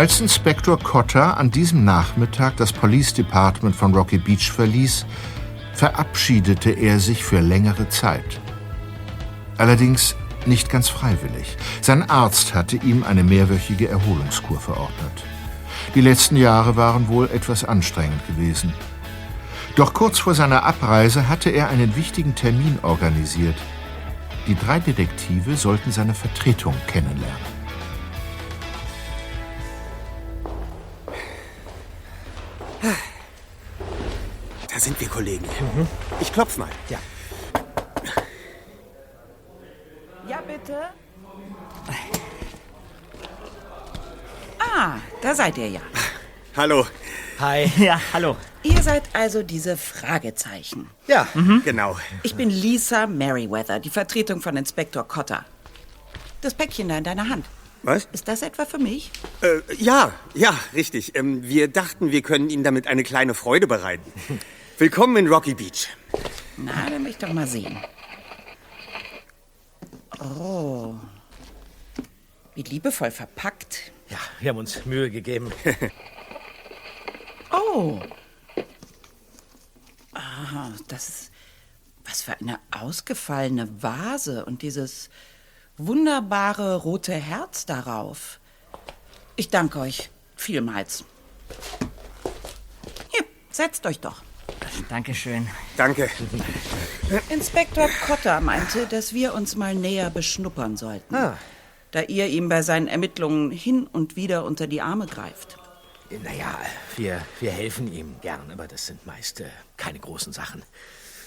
[0.00, 5.04] Als Inspektor Cotter an diesem Nachmittag das Police Department von Rocky Beach verließ,
[5.74, 8.40] verabschiedete er sich für längere Zeit.
[9.58, 11.54] Allerdings nicht ganz freiwillig.
[11.82, 15.22] Sein Arzt hatte ihm eine mehrwöchige Erholungskur verordnet.
[15.94, 18.72] Die letzten Jahre waren wohl etwas anstrengend gewesen.
[19.76, 23.56] Doch kurz vor seiner Abreise hatte er einen wichtigen Termin organisiert.
[24.46, 27.59] Die drei Detektive sollten seine Vertretung kennenlernen.
[32.82, 35.44] Da sind wir, Kollegen.
[36.20, 36.68] Ich klopf mal.
[36.88, 36.98] Ja.
[40.28, 40.78] Ja, bitte.
[44.58, 45.80] Ah, da seid ihr ja.
[46.56, 46.86] Hallo.
[47.38, 47.70] Hi.
[47.78, 48.36] Ja, hallo.
[48.62, 50.90] Ihr seid also diese Fragezeichen.
[51.06, 51.26] Ja,
[51.64, 51.96] genau.
[52.22, 55.46] Ich bin Lisa Merriweather, die Vertretung von Inspektor Cotter.
[56.42, 57.46] Das Päckchen da in deiner Hand.
[57.82, 58.08] Was?
[58.12, 59.10] Ist das etwa für mich?
[59.40, 61.16] Äh, ja, ja, richtig.
[61.16, 64.12] Ähm, wir dachten, wir können Ihnen damit eine kleine Freude bereiten.
[64.78, 65.88] Willkommen in Rocky Beach.
[66.58, 67.78] Na, dann will ich doch mal sehen.
[70.18, 70.94] Oh.
[72.54, 73.92] Wie liebevoll verpackt.
[74.10, 75.50] Ja, wir haben uns Mühe gegeben.
[77.52, 78.00] Oh.
[80.12, 81.30] Ah, das ist.
[82.04, 85.10] Was für eine ausgefallene Vase und dieses
[85.86, 88.40] wunderbare rote Herz darauf.
[89.36, 91.04] Ich danke euch vielmals.
[93.10, 94.22] Hier, setzt euch doch.
[94.88, 95.48] Dankeschön.
[95.76, 96.10] Danke.
[97.28, 101.14] Inspektor Cotter meinte, dass wir uns mal näher beschnuppern sollten.
[101.14, 101.38] Ah.
[101.90, 105.56] Da ihr ihm bei seinen Ermittlungen hin und wieder unter die Arme greift.
[106.22, 106.58] Naja,
[106.96, 110.62] wir, wir helfen ihm gern, aber das sind meist äh, keine großen Sachen.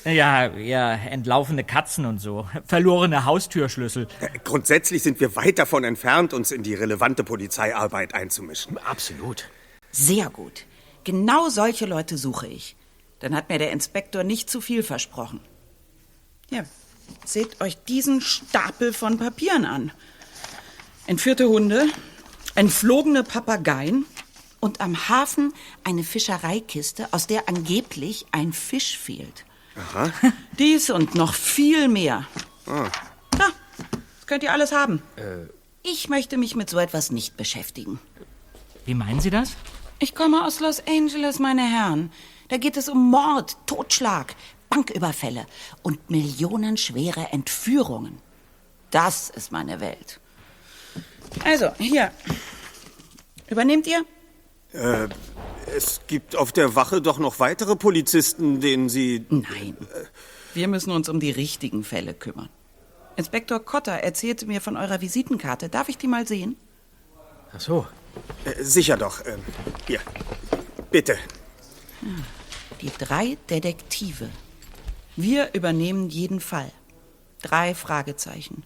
[0.05, 2.47] Ja, ja, entlaufene Katzen und so.
[2.65, 4.07] Verlorene Haustürschlüssel.
[4.19, 8.77] Äh, Grundsätzlich sind wir weit davon entfernt, uns in die relevante Polizeiarbeit einzumischen.
[8.79, 9.49] Absolut.
[9.91, 10.65] Sehr gut.
[11.05, 12.75] Genau solche Leute suche ich.
[13.19, 15.39] Dann hat mir der Inspektor nicht zu viel versprochen.
[16.49, 16.63] Ja,
[17.25, 19.91] seht euch diesen Stapel von Papieren an.
[21.07, 21.87] Entführte Hunde,
[22.55, 24.05] entflogene Papageien
[24.59, 25.53] und am Hafen
[25.83, 29.45] eine Fischereikiste, aus der angeblich ein Fisch fehlt.
[29.75, 30.11] Aha.
[30.59, 32.25] Dies und noch viel mehr.
[32.67, 32.89] Ja,
[33.39, 35.01] das könnt ihr alles haben.
[35.81, 37.99] Ich möchte mich mit so etwas nicht beschäftigen.
[38.85, 39.55] Wie meinen Sie das?
[39.99, 42.11] Ich komme aus Los Angeles, meine Herren.
[42.49, 44.35] Da geht es um Mord, Totschlag,
[44.69, 45.45] Banküberfälle
[45.81, 48.19] und millionenschwere Entführungen.
[48.91, 50.19] Das ist meine Welt.
[51.43, 52.11] Also, hier.
[53.47, 54.05] Übernehmt ihr?
[54.73, 59.25] Es gibt auf der Wache doch noch weitere Polizisten, denen Sie...
[59.29, 59.77] Nein.
[60.53, 62.49] Wir müssen uns um die richtigen Fälle kümmern.
[63.15, 65.69] Inspektor Cotter erzählte mir von eurer Visitenkarte.
[65.69, 66.57] Darf ich die mal sehen?
[67.55, 67.87] Ach so.
[68.45, 69.25] Äh, sicher doch.
[69.25, 69.39] Ähm,
[69.87, 69.99] hier.
[70.91, 71.17] Bitte.
[72.81, 74.29] Die drei Detektive.
[75.15, 76.71] Wir übernehmen jeden Fall.
[77.41, 78.63] Drei Fragezeichen.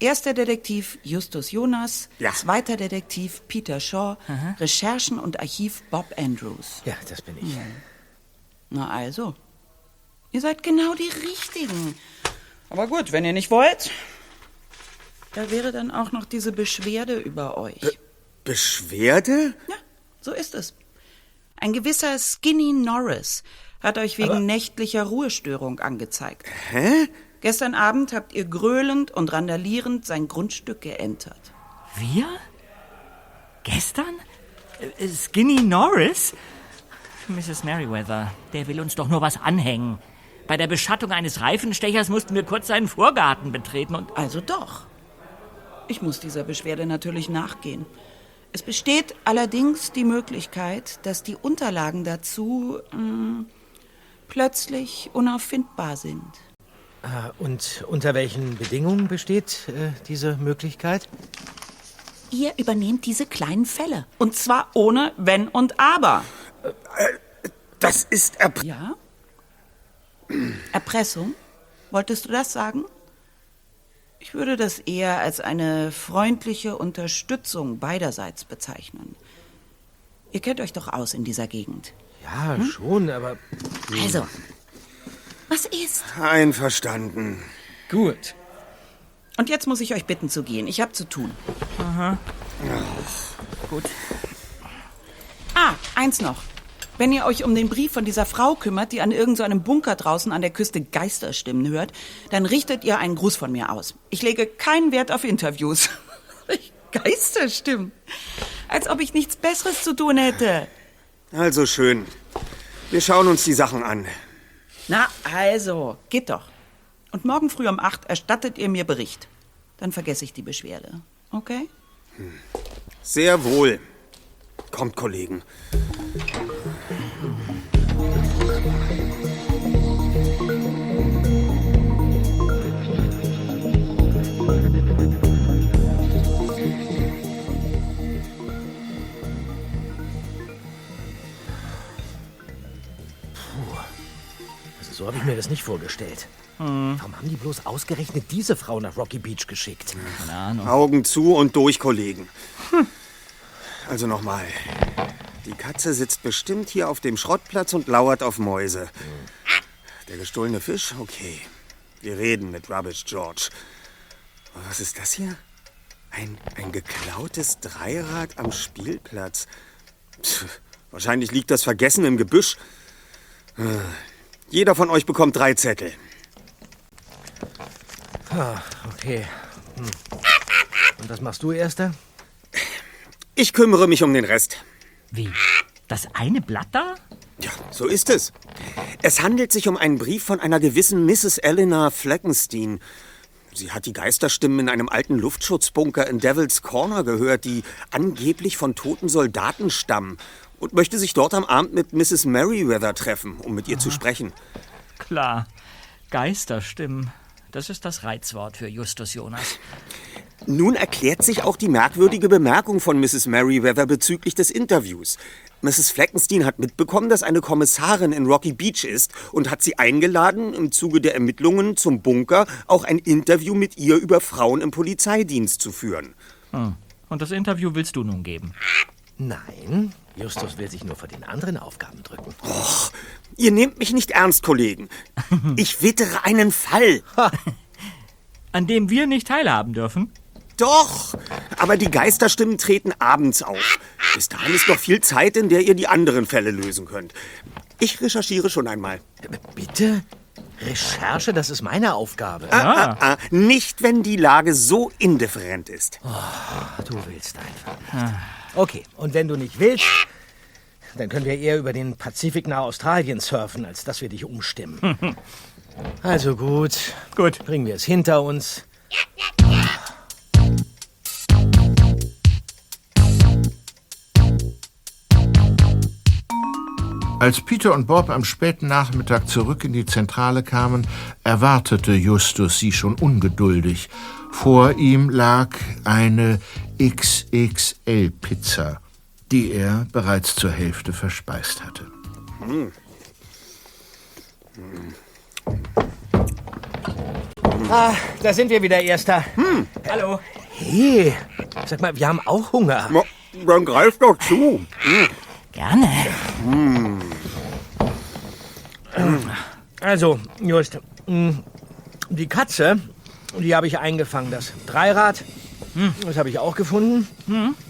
[0.00, 2.32] Erster Detektiv Justus Jonas, Ja.
[2.32, 4.16] zweiter Detektiv Peter Shaw,
[4.58, 6.82] Recherchen und Archiv Bob Andrews.
[6.86, 7.54] Ja, das bin ich.
[8.70, 9.34] Na also,
[10.32, 11.94] ihr seid genau die Richtigen.
[12.70, 13.90] Aber gut, wenn ihr nicht wollt,
[15.34, 17.98] da wäre dann auch noch diese Beschwerde über euch.
[18.44, 19.54] Beschwerde?
[19.68, 19.74] Ja,
[20.20, 20.74] so ist es.
[21.56, 23.42] Ein gewisser Skinny Norris
[23.82, 26.46] hat euch wegen nächtlicher Ruhestörung angezeigt.
[26.70, 27.08] Hä?
[27.40, 31.40] Gestern Abend habt ihr gröhlend und randalierend sein Grundstück geentert.
[31.96, 32.26] Wir?
[33.62, 34.14] Gestern?
[34.98, 36.34] Äh, Skinny Norris?
[37.28, 37.64] Mrs.
[37.64, 39.98] Merriweather, der will uns doch nur was anhängen.
[40.46, 44.16] Bei der Beschattung eines Reifenstechers mussten wir kurz seinen Vorgarten betreten und.
[44.16, 44.86] Also doch.
[45.86, 47.86] Ich muss dieser Beschwerde natürlich nachgehen.
[48.52, 53.44] Es besteht allerdings die Möglichkeit, dass die Unterlagen dazu mh,
[54.28, 56.24] plötzlich unauffindbar sind.
[57.02, 61.08] Äh, Und unter welchen Bedingungen besteht äh, diese Möglichkeit?
[62.30, 64.06] Ihr übernehmt diese kleinen Fälle.
[64.18, 66.24] Und zwar ohne Wenn und Aber.
[67.80, 68.94] Das ist Erb Ja?
[70.72, 71.34] Erpressung?
[71.90, 72.84] Wolltest du das sagen?
[74.20, 79.16] Ich würde das eher als eine freundliche Unterstützung beiderseits bezeichnen.
[80.30, 81.94] Ihr kennt euch doch aus in dieser Gegend.
[82.22, 83.38] Ja, schon, aber
[84.04, 84.24] Also,
[85.50, 86.04] was ist?
[86.18, 87.42] einverstanden.
[87.90, 88.34] Gut.
[89.36, 90.66] Und jetzt muss ich euch bitten zu gehen.
[90.66, 91.30] Ich habe zu tun.
[93.68, 93.84] Gut.
[95.54, 96.36] Ah, eins noch.
[96.98, 100.32] Wenn ihr euch um den Brief von dieser Frau kümmert, die an irgendeinem Bunker draußen
[100.32, 101.92] an der Küste Geisterstimmen hört,
[102.30, 103.94] dann richtet ihr einen Gruß von mir aus.
[104.10, 105.88] Ich lege keinen Wert auf Interviews.
[106.92, 107.92] Geisterstimmen.
[108.68, 110.66] Als ob ich nichts Besseres zu tun hätte.
[111.32, 112.04] Also schön.
[112.90, 114.06] Wir schauen uns die Sachen an.
[114.88, 116.48] Na, also, geht doch.
[117.12, 119.28] Und morgen früh um acht erstattet ihr mir Bericht.
[119.78, 121.00] Dann vergesse ich die Beschwerde.
[121.30, 121.68] Okay?
[123.02, 123.80] Sehr wohl.
[124.70, 125.42] Kommt, Kollegen.
[145.00, 146.28] So habe ich mir das nicht vorgestellt.
[146.58, 149.96] Warum haben die bloß ausgerechnet diese Frau nach Rocky Beach geschickt?
[150.18, 150.68] Keine Ahnung.
[150.68, 152.28] Augen zu und durch, Kollegen.
[153.88, 154.44] Also nochmal.
[155.46, 158.90] Die Katze sitzt bestimmt hier auf dem Schrottplatz und lauert auf Mäuse.
[160.08, 160.94] Der gestohlene Fisch?
[161.00, 161.40] Okay.
[162.02, 163.48] Wir reden mit Rubbish George.
[164.54, 165.34] Aber was ist das hier?
[166.10, 169.46] Ein, ein geklautes Dreirad am Spielplatz.
[170.22, 170.60] Pff,
[170.90, 172.58] wahrscheinlich liegt das vergessen im Gebüsch.
[174.50, 175.92] Jeder von euch bekommt drei Zettel.
[178.92, 179.24] Okay.
[179.76, 179.86] Hm.
[180.98, 181.94] Und was machst du, Erster?
[183.36, 184.56] Ich kümmere mich um den Rest.
[185.12, 185.30] Wie?
[185.86, 186.96] Das eine Blatt da?
[187.40, 188.32] Ja, so ist es.
[189.02, 191.38] Es handelt sich um einen Brief von einer gewissen Mrs.
[191.38, 192.80] Eleanor Fleckenstein.
[193.54, 198.74] Sie hat die Geisterstimmen in einem alten Luftschutzbunker in Devil's Corner gehört, die angeblich von
[198.74, 200.18] toten Soldaten stammen
[200.60, 202.26] und möchte sich dort am Abend mit Mrs.
[202.26, 204.32] Merriweather treffen, um mit ihr zu sprechen.
[204.98, 205.48] Klar.
[206.10, 207.10] Geisterstimmen.
[207.50, 209.58] Das ist das Reizwort für Justus Jonas.
[210.46, 213.26] Nun erklärt sich auch die merkwürdige Bemerkung von Mrs.
[213.26, 215.18] Merriweather bezüglich des Interviews.
[215.62, 215.90] Mrs.
[215.90, 220.72] Fleckenstein hat mitbekommen, dass eine Kommissarin in Rocky Beach ist und hat sie eingeladen, im
[220.72, 225.72] Zuge der Ermittlungen zum Bunker auch ein Interview mit ihr über Frauen im Polizeidienst zu
[225.72, 226.14] führen.
[226.52, 226.76] Hm.
[227.08, 228.54] Und das Interview willst du nun geben?
[229.18, 232.34] Nein, Justus will sich nur vor den anderen Aufgaben drücken.
[233.36, 234.88] Ihr nehmt mich nicht ernst, Kollegen.
[235.56, 237.02] Ich wittere einen Fall.
[238.52, 240.12] An dem wir nicht teilhaben dürfen?
[240.56, 241.14] Doch,
[241.56, 243.78] aber die Geisterstimmen treten abends auf.
[244.14, 247.14] Bis dahin ist noch viel Zeit, in der ihr die anderen Fälle lösen könnt.
[247.78, 249.00] Ich recherchiere schon einmal.
[249.54, 250.02] Bitte?
[250.60, 252.52] Recherche, das ist meine Aufgabe.
[252.52, 255.98] Ah, ah, nicht, wenn die Lage so indifferent ist.
[256.84, 258.12] Du willst einfach.
[258.54, 259.86] Okay, und wenn du nicht willst,
[260.96, 264.80] dann können wir eher über den Pazifik nach Australien surfen, als dass wir dich umstimmen.
[266.02, 266.76] Also gut.
[267.16, 267.38] Gut.
[267.46, 268.64] Bringen wir es hinter uns.
[277.20, 280.86] Als Peter und Bob am späten Nachmittag zurück in die Zentrale kamen,
[281.22, 283.90] erwartete Justus sie schon ungeduldig.
[284.32, 285.50] Vor ihm lag
[285.84, 286.40] eine
[286.82, 288.80] XXL-Pizza,
[289.30, 291.86] die er bereits zur Hälfte verspeist hatte.
[297.68, 299.22] Ah, da sind wir wieder, Erster.
[299.90, 300.20] Hallo.
[300.56, 301.12] Hey,
[301.66, 302.88] sag mal, wir haben auch Hunger.
[302.90, 303.02] Na,
[303.46, 304.64] Dann greift doch zu.
[305.52, 305.88] Gerne.
[309.80, 311.34] Also, Just, mh,
[312.10, 312.80] die Katze,
[313.38, 314.30] die habe ich eingefangen.
[314.30, 315.24] Das Dreirad,
[316.04, 317.06] das habe ich auch gefunden.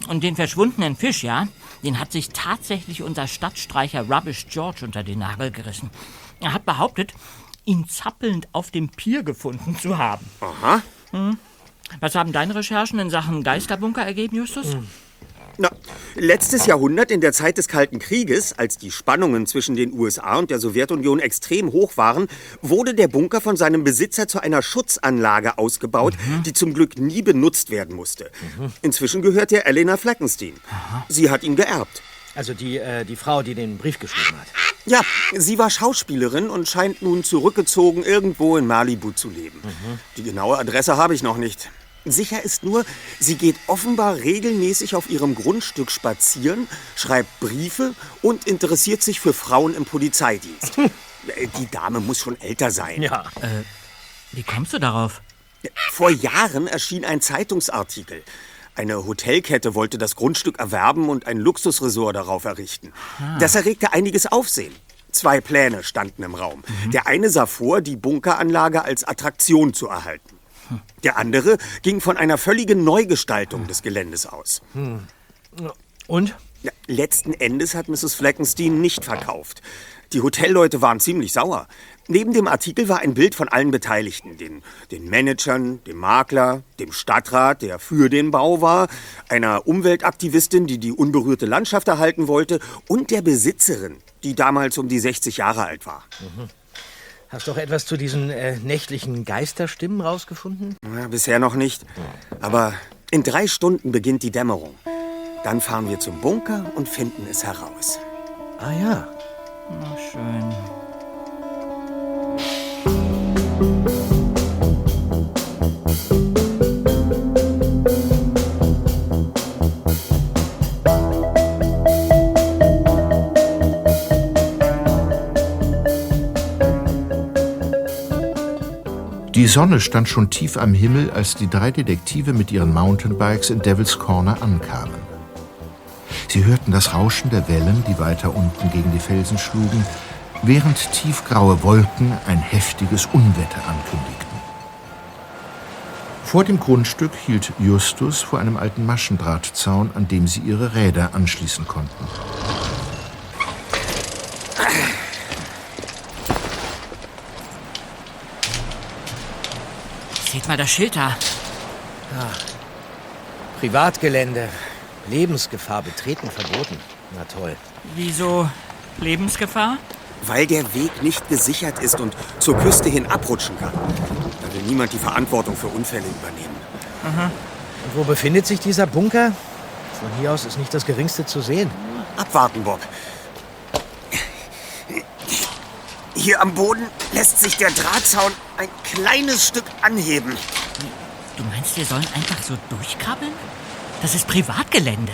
[0.09, 1.47] Und den verschwundenen Fisch, ja?
[1.83, 5.91] Den hat sich tatsächlich unser Stadtstreicher Rubbish George unter den Nagel gerissen.
[6.41, 7.15] Er hat behauptet,
[7.65, 10.27] ihn zappelnd auf dem Pier gefunden zu haben.
[10.41, 10.83] Aha.
[12.01, 14.77] Was haben deine Recherchen in Sachen Geisterbunker ergeben, Justus?
[15.59, 15.71] Na,
[16.15, 20.51] letztes Jahrhundert, in der Zeit des Kalten Krieges, als die Spannungen zwischen den USA und
[20.51, 22.29] der Sowjetunion extrem hoch waren,
[22.63, 26.15] wurde der Bunker von seinem Besitzer zu einer Schutzanlage ausgebaut,
[26.47, 28.31] die zum Glück nie benutzt werden musste.
[28.83, 30.55] Inzwischen gehört er Elena Fleckenstein.
[31.09, 32.03] Sie hat ihn geerbt.
[32.35, 34.47] Also die, äh, die Frau, die den Brief geschrieben hat.
[34.87, 35.01] Ja,
[35.37, 39.61] sie war Schauspielerin und scheint nun zurückgezogen irgendwo in Malibu zu leben.
[40.17, 41.71] Die genaue Adresse habe ich noch nicht.
[42.05, 42.85] Sicher ist nur,
[43.19, 46.67] sie geht offenbar regelmäßig auf ihrem Grundstück spazieren,
[46.97, 50.73] schreibt Briefe und interessiert sich für Frauen im Polizeidienst.
[51.37, 53.03] Äh, Die Dame muss schon älter sein.
[53.03, 53.25] Ja.
[54.33, 55.21] Wie kommst du darauf?
[55.91, 58.23] Vor Jahren erschien ein Zeitungsartikel.
[58.75, 62.95] Eine Hotelkette wollte das Grundstück erwerben und ein Luxusresort darauf errichten.
[63.39, 64.75] Das erregte einiges Aufsehen.
[65.13, 66.65] Zwei Pläne standen im Raum.
[66.87, 70.39] Der eine sah vor, die Bunkeranlage als Attraktion zu erhalten.
[71.03, 74.63] Der andere ging von einer völligen Neugestaltung des Geländes aus.
[76.07, 76.35] Und?
[76.63, 78.15] Ja, letzten Endes hat Mrs.
[78.15, 79.63] Fleckenstein nicht verkauft.
[80.13, 81.69] Die Hotelleute waren ziemlich sauer.
[82.09, 84.37] Neben dem Artikel war ein Bild von allen Beteiligten.
[84.37, 88.89] Den, den Managern, dem Makler, dem Stadtrat, der für den Bau war,
[89.29, 92.59] einer Umweltaktivistin, die die unberührte Landschaft erhalten wollte,
[92.89, 96.03] und der Besitzerin, die damals um die 60 Jahre alt war.
[97.31, 100.75] Hast du auch etwas zu diesen äh, nächtlichen Geisterstimmen rausgefunden?
[100.97, 101.87] Ja, bisher noch nicht.
[102.41, 102.75] Aber
[103.13, 104.75] in drei Stunden beginnt die Dämmerung.
[105.45, 108.01] Dann fahren wir zum Bunker und finden es heraus.
[108.59, 109.09] Ah ja.
[109.81, 110.55] Na schön.
[129.41, 133.63] Die Sonne stand schon tief am Himmel, als die drei Detektive mit ihren Mountainbikes in
[133.63, 135.01] Devil's Corner ankamen.
[136.29, 139.83] Sie hörten das Rauschen der Wellen, die weiter unten gegen die Felsen schlugen,
[140.43, 144.39] während tiefgraue Wolken ein heftiges Unwetter ankündigten.
[146.23, 151.67] Vor dem Grundstück hielt Justus vor einem alten Maschendrahtzaun, an dem sie ihre Räder anschließen
[151.67, 152.05] konnten.
[160.31, 161.17] Seht mal das Schild da.
[163.59, 164.49] Privatgelände.
[165.09, 166.79] Lebensgefahr betreten verboten.
[167.17, 167.57] Na toll.
[167.97, 168.49] Wieso
[168.99, 169.79] Lebensgefahr?
[170.23, 173.73] Weil der Weg nicht gesichert ist und zur Küste hin abrutschen kann.
[173.73, 176.57] Da will niemand die Verantwortung für Unfälle übernehmen.
[177.87, 179.33] Und wo befindet sich dieser Bunker?
[179.99, 181.69] Von hier aus ist nicht das Geringste zu sehen.
[182.17, 182.79] Abwarten, Bob.
[186.15, 190.37] Hier am Boden lässt sich der Drahtzaun ein kleines Stück anheben.
[191.37, 193.33] Du meinst, wir sollen einfach so durchkrabbeln?
[194.03, 195.13] Das ist Privatgelände.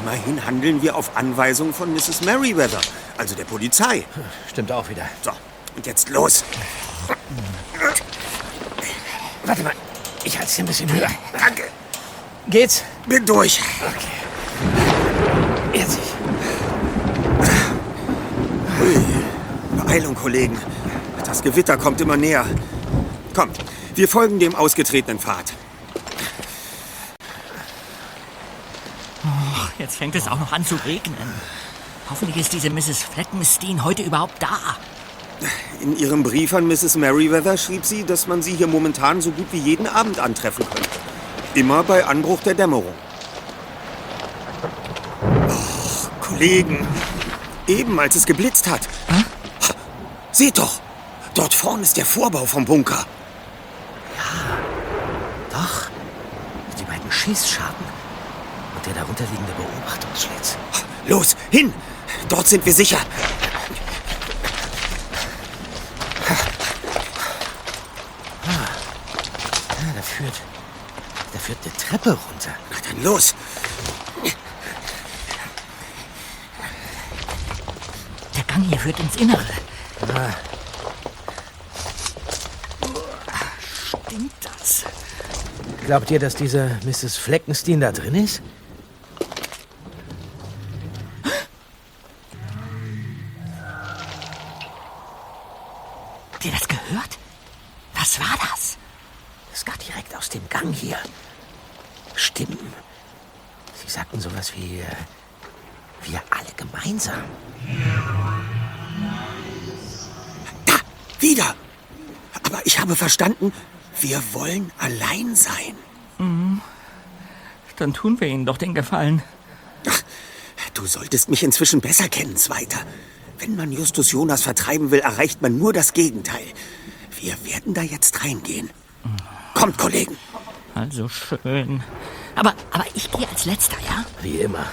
[0.00, 2.22] Immerhin handeln wir auf Anweisung von Mrs.
[2.22, 2.80] Merriweather,
[3.18, 4.04] also der Polizei.
[4.48, 5.08] Stimmt auch wieder.
[5.22, 5.32] So,
[5.76, 6.44] und jetzt los.
[9.44, 9.74] Warte mal,
[10.24, 11.10] ich halte es hier ein bisschen höher.
[11.38, 11.64] Danke.
[12.48, 12.82] Geht's?
[13.06, 13.58] Bin durch.
[13.58, 14.21] Jetzt.
[19.92, 20.58] Beeilung, Kollegen.
[21.26, 22.46] Das Gewitter kommt immer näher.
[23.34, 23.58] Kommt,
[23.94, 25.52] wir folgen dem ausgetretenen Pfad.
[29.22, 31.34] Ach, jetzt fängt es auch noch an zu regnen.
[32.08, 33.02] Hoffentlich ist diese Mrs.
[33.02, 34.78] Fleckenstein heute überhaupt da.
[35.82, 36.96] In ihrem Brief an Mrs.
[36.96, 40.88] Merriweather schrieb sie, dass man sie hier momentan so gut wie jeden Abend antreffen könnte.
[41.52, 42.94] Immer bei Anbruch der Dämmerung.
[45.50, 46.88] Ach, Kollegen.
[47.66, 48.88] Eben, als es geblitzt hat.
[50.32, 50.80] Seht doch,
[51.34, 53.06] dort vorne ist der Vorbau vom Bunker.
[55.50, 55.90] Doch.
[56.78, 57.86] Die beiden Schießscharten.
[58.74, 60.56] Und der darunterliegende Beobachtungsschlitz.
[61.06, 61.74] Los, hin!
[62.28, 62.98] Dort sind wir sicher.
[68.46, 70.40] Ja, da führt.
[71.32, 72.54] Da führt eine Treppe runter.
[72.70, 73.34] Na dann los.
[78.34, 79.44] Der Gang hier führt ins Innere.
[84.06, 84.84] Stimmt das?
[85.86, 87.16] Glaubt ihr, dass diese Mrs.
[87.16, 88.42] Fleckenstein da drin ist?
[113.02, 113.52] Verstanden,
[114.00, 115.74] wir wollen allein sein.
[117.76, 119.22] Dann tun wir ihnen doch den Gefallen.
[120.72, 122.78] Du solltest mich inzwischen besser kennen, Zweiter.
[123.40, 126.46] Wenn man Justus Jonas vertreiben will, erreicht man nur das Gegenteil.
[127.20, 128.70] Wir werden da jetzt reingehen.
[129.54, 130.16] Kommt, Kollegen.
[130.76, 131.82] Also schön.
[132.36, 134.04] Aber, aber ich gehe als Letzter, ja?
[134.22, 134.64] Wie immer.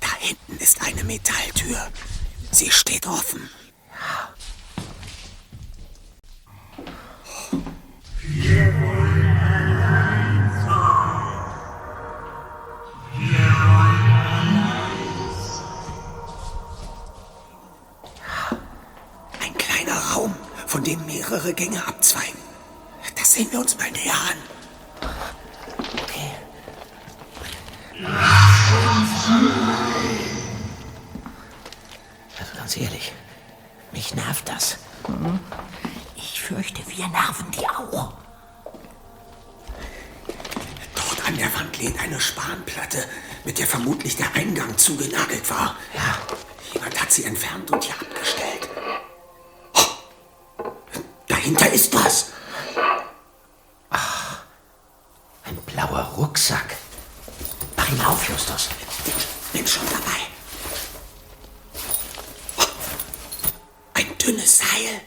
[0.00, 1.76] Da hinten ist eine Metalltür.
[2.50, 3.50] Sie steht offen.
[19.40, 20.34] Ein kleiner Raum,
[20.66, 22.38] von dem mehrere Gänge abzweigen.
[23.14, 24.57] Das sehen wir uns mal näher an.
[44.88, 45.76] Zugenagelt war.
[45.92, 46.18] Ja.
[46.72, 48.68] Jemand hat sie entfernt und hier abgestellt.
[49.74, 50.72] Oh,
[51.26, 52.30] dahinter ist was.
[53.90, 54.38] Ach,
[55.44, 56.76] ein blauer Rucksack.
[57.76, 58.68] Mach ihn auf, Justus.
[59.52, 60.20] Bin schon dabei.
[62.56, 62.64] Oh,
[63.94, 65.02] ein dünnes Seil.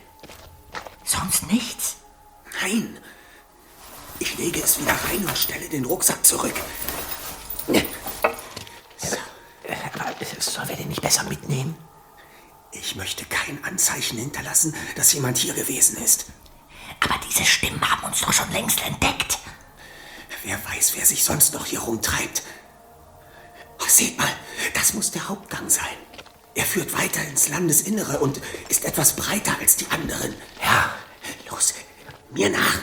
[1.04, 1.96] Sonst nichts?
[2.62, 3.00] Nein.
[4.20, 6.56] Ich lege es wieder rein und stelle den Rucksack zurück.
[8.98, 9.18] So.
[10.40, 11.78] Sollen wir den nicht besser mitnehmen?
[12.72, 16.26] Ich möchte kein Anzeichen hinterlassen, dass jemand hier gewesen ist.
[17.00, 19.38] Aber diese Stimmen haben uns doch schon längst entdeckt.
[20.44, 22.42] Wer weiß, wer sich sonst noch hier rumtreibt.
[23.80, 24.34] Oh, seht mal,
[24.74, 25.96] das muss der Hauptgang sein.
[26.56, 30.34] Er führt weiter ins Landesinnere und ist etwas breiter als die anderen.
[30.64, 30.92] Ja.
[31.52, 31.76] Los,
[32.32, 32.80] mir nach.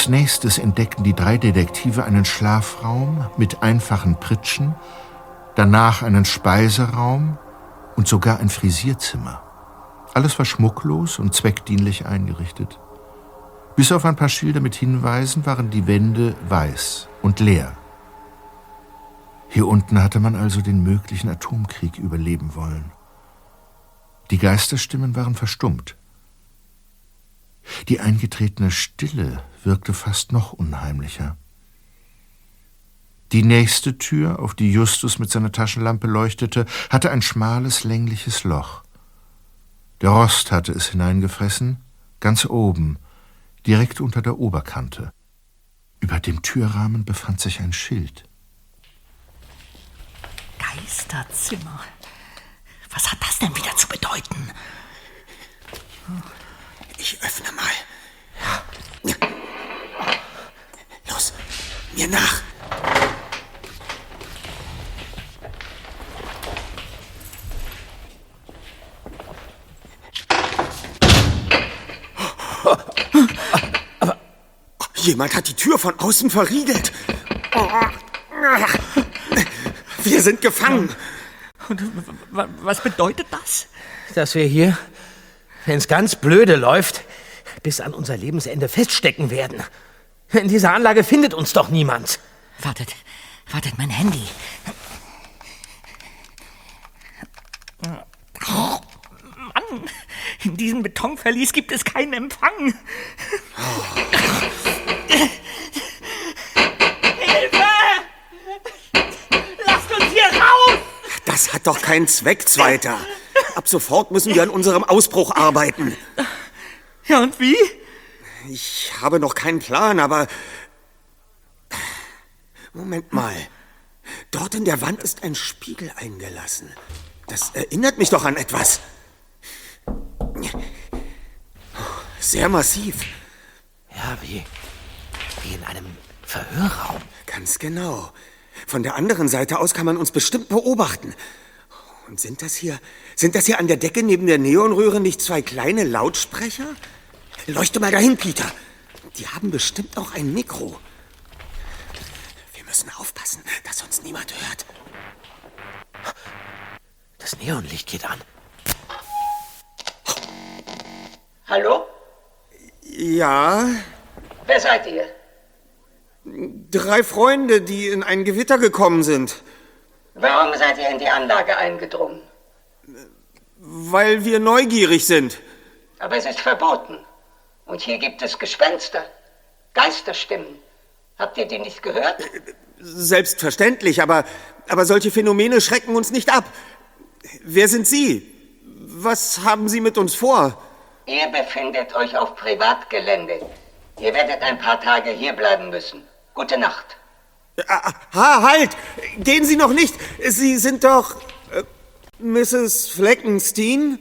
[0.00, 4.74] Als nächstes entdeckten die drei Detektive einen Schlafraum mit einfachen Pritschen,
[5.56, 7.36] danach einen Speiseraum
[7.96, 9.42] und sogar ein Frisierzimmer.
[10.14, 12.80] Alles war schmucklos und zweckdienlich eingerichtet.
[13.76, 17.76] Bis auf ein paar Schilder mit Hinweisen waren die Wände weiß und leer.
[19.50, 22.90] Hier unten hatte man also den möglichen Atomkrieg überleben wollen.
[24.30, 25.98] Die Geisterstimmen waren verstummt.
[27.90, 31.36] Die eingetretene Stille wirkte fast noch unheimlicher.
[33.32, 38.82] Die nächste Tür, auf die Justus mit seiner Taschenlampe leuchtete, hatte ein schmales, längliches Loch.
[40.00, 41.78] Der Rost hatte es hineingefressen,
[42.18, 42.98] ganz oben,
[43.66, 45.12] direkt unter der Oberkante.
[46.00, 48.24] Über dem Türrahmen befand sich ein Schild.
[50.58, 51.80] Geisterzimmer.
[52.92, 54.50] Was hat das denn wieder zu bedeuten?
[56.98, 57.70] Ich öffne mal.
[59.02, 59.39] Los,
[61.96, 62.42] mir nach.
[74.00, 74.18] Aber
[74.96, 76.92] jemand hat die Tür von außen verriegelt.
[80.02, 80.94] Wir sind gefangen.
[81.68, 81.82] Und
[82.30, 83.66] was bedeutet das?
[84.14, 84.76] Dass wir hier,
[85.66, 87.02] wenn es ganz blöde läuft,
[87.62, 89.62] bis an unser Lebensende feststecken werden.
[90.32, 92.20] In dieser Anlage findet uns doch niemand.
[92.60, 92.94] Wartet,
[93.50, 94.22] wartet, mein Handy.
[98.48, 98.80] Oh,
[99.36, 99.90] Mann,
[100.44, 102.74] in diesem Betonverlies gibt es keinen Empfang.
[107.18, 107.64] Hilfe!
[109.66, 110.78] Lasst uns hier raus!
[111.24, 112.98] Das hat doch keinen Zweck, Zweiter.
[113.56, 115.96] Ab sofort müssen wir an unserem Ausbruch arbeiten.
[117.06, 117.56] Ja, und wie?
[118.48, 120.26] Ich habe noch keinen Plan, aber...
[122.72, 123.34] Moment mal.
[124.30, 126.72] Dort in der Wand ist ein Spiegel eingelassen.
[127.26, 128.80] Das erinnert mich doch an etwas.
[132.18, 132.94] Sehr massiv.
[133.94, 134.44] Ja, wie,
[135.42, 135.86] wie in einem
[136.22, 137.02] Verhörraum.
[137.26, 138.12] Ganz genau.
[138.66, 141.14] Von der anderen Seite aus kann man uns bestimmt beobachten.
[142.08, 142.78] Und sind das hier,
[143.16, 146.74] sind das hier an der Decke neben der Neonröhre nicht zwei kleine Lautsprecher?
[147.52, 148.44] Leuchte mal dahin, Peter.
[149.16, 150.78] Die haben bestimmt auch ein Mikro.
[152.54, 154.64] Wir müssen aufpassen, dass uns niemand hört.
[157.18, 158.20] Das Neonlicht geht an.
[161.48, 161.86] Hallo?
[162.82, 163.66] Ja,
[164.46, 165.04] Wer seid ihr?
[166.70, 169.42] drei Freunde, die in ein Gewitter gekommen sind.
[170.14, 172.20] Warum seid ihr in die Anlage eingedrungen?
[173.56, 175.40] Weil wir neugierig sind.
[175.98, 176.98] Aber es ist verboten.
[177.70, 179.04] Und hier gibt es Gespenster,
[179.74, 180.58] Geisterstimmen.
[181.20, 182.16] Habt ihr die nicht gehört?
[182.80, 184.24] Selbstverständlich, aber,
[184.68, 186.44] aber solche Phänomene schrecken uns nicht ab.
[187.44, 188.28] Wer sind Sie?
[188.64, 190.60] Was haben Sie mit uns vor?
[191.06, 193.40] Ihr befindet euch auf Privatgelände.
[194.00, 196.02] Ihr werdet ein paar Tage hier bleiben müssen.
[196.34, 196.96] Gute Nacht.
[197.68, 198.70] Ha, halt!
[199.18, 199.94] Gehen Sie noch nicht!
[200.26, 201.20] Sie sind doch
[201.52, 201.62] äh,
[202.18, 202.88] Mrs.
[202.88, 204.00] Fleckenstein?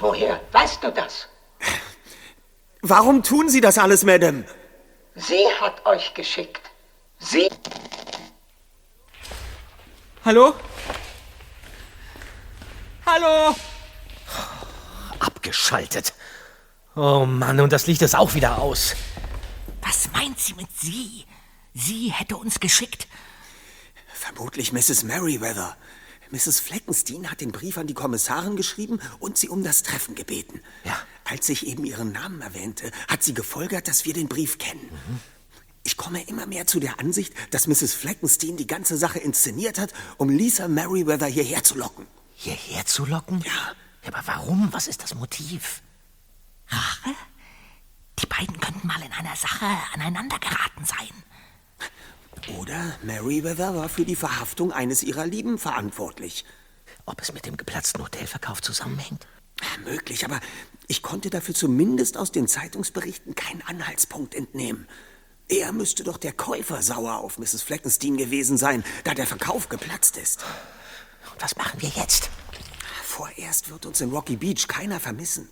[0.00, 1.27] Woher weißt du das?
[2.88, 4.44] Warum tun Sie das alles, Madame?
[5.14, 6.62] Sie hat euch geschickt.
[7.18, 7.50] Sie.
[10.24, 10.54] Hallo?
[13.04, 13.54] Hallo?
[15.18, 16.14] Abgeschaltet.
[16.96, 18.96] Oh Mann, und das Licht ist auch wieder aus.
[19.82, 21.26] Was meint sie mit sie?
[21.74, 23.06] Sie hätte uns geschickt.
[24.14, 25.02] Vermutlich Mrs.
[25.02, 25.76] Merriweather.
[26.30, 26.60] Mrs.
[26.60, 30.60] Fleckenstein hat den Brief an die Kommissarin geschrieben und sie um das Treffen gebeten.
[30.84, 30.98] Ja.
[31.24, 34.88] Als ich eben ihren Namen erwähnte, hat sie gefolgert, dass wir den Brief kennen.
[35.84, 37.94] Ich komme immer mehr zu der Ansicht, dass Mrs.
[37.94, 42.06] Fleckenstein die ganze Sache inszeniert hat, um Lisa Merriweather hierher zu locken.
[42.34, 43.40] Hierher zu locken?
[43.44, 43.74] Ja.
[44.04, 44.72] Ja, aber warum?
[44.72, 45.82] Was ist das Motiv?
[46.68, 47.14] Rache?
[48.18, 51.24] Die beiden könnten mal in einer Sache aneinander geraten sein.
[52.56, 56.44] Oder Merriweather war für die Verhaftung eines ihrer Lieben verantwortlich.
[57.04, 59.26] Ob es mit dem geplatzten Hotelverkauf zusammenhängt?
[59.84, 60.40] Möglich, aber
[60.86, 64.86] ich konnte dafür zumindest aus den Zeitungsberichten keinen Anhaltspunkt entnehmen.
[65.48, 67.62] Er müsste doch der Käufer sauer auf Mrs.
[67.62, 70.44] Fleckenstein gewesen sein, da der Verkauf geplatzt ist.
[71.32, 72.30] Und was machen wir jetzt?
[73.02, 75.48] Vorerst wird uns in Rocky Beach keiner vermissen.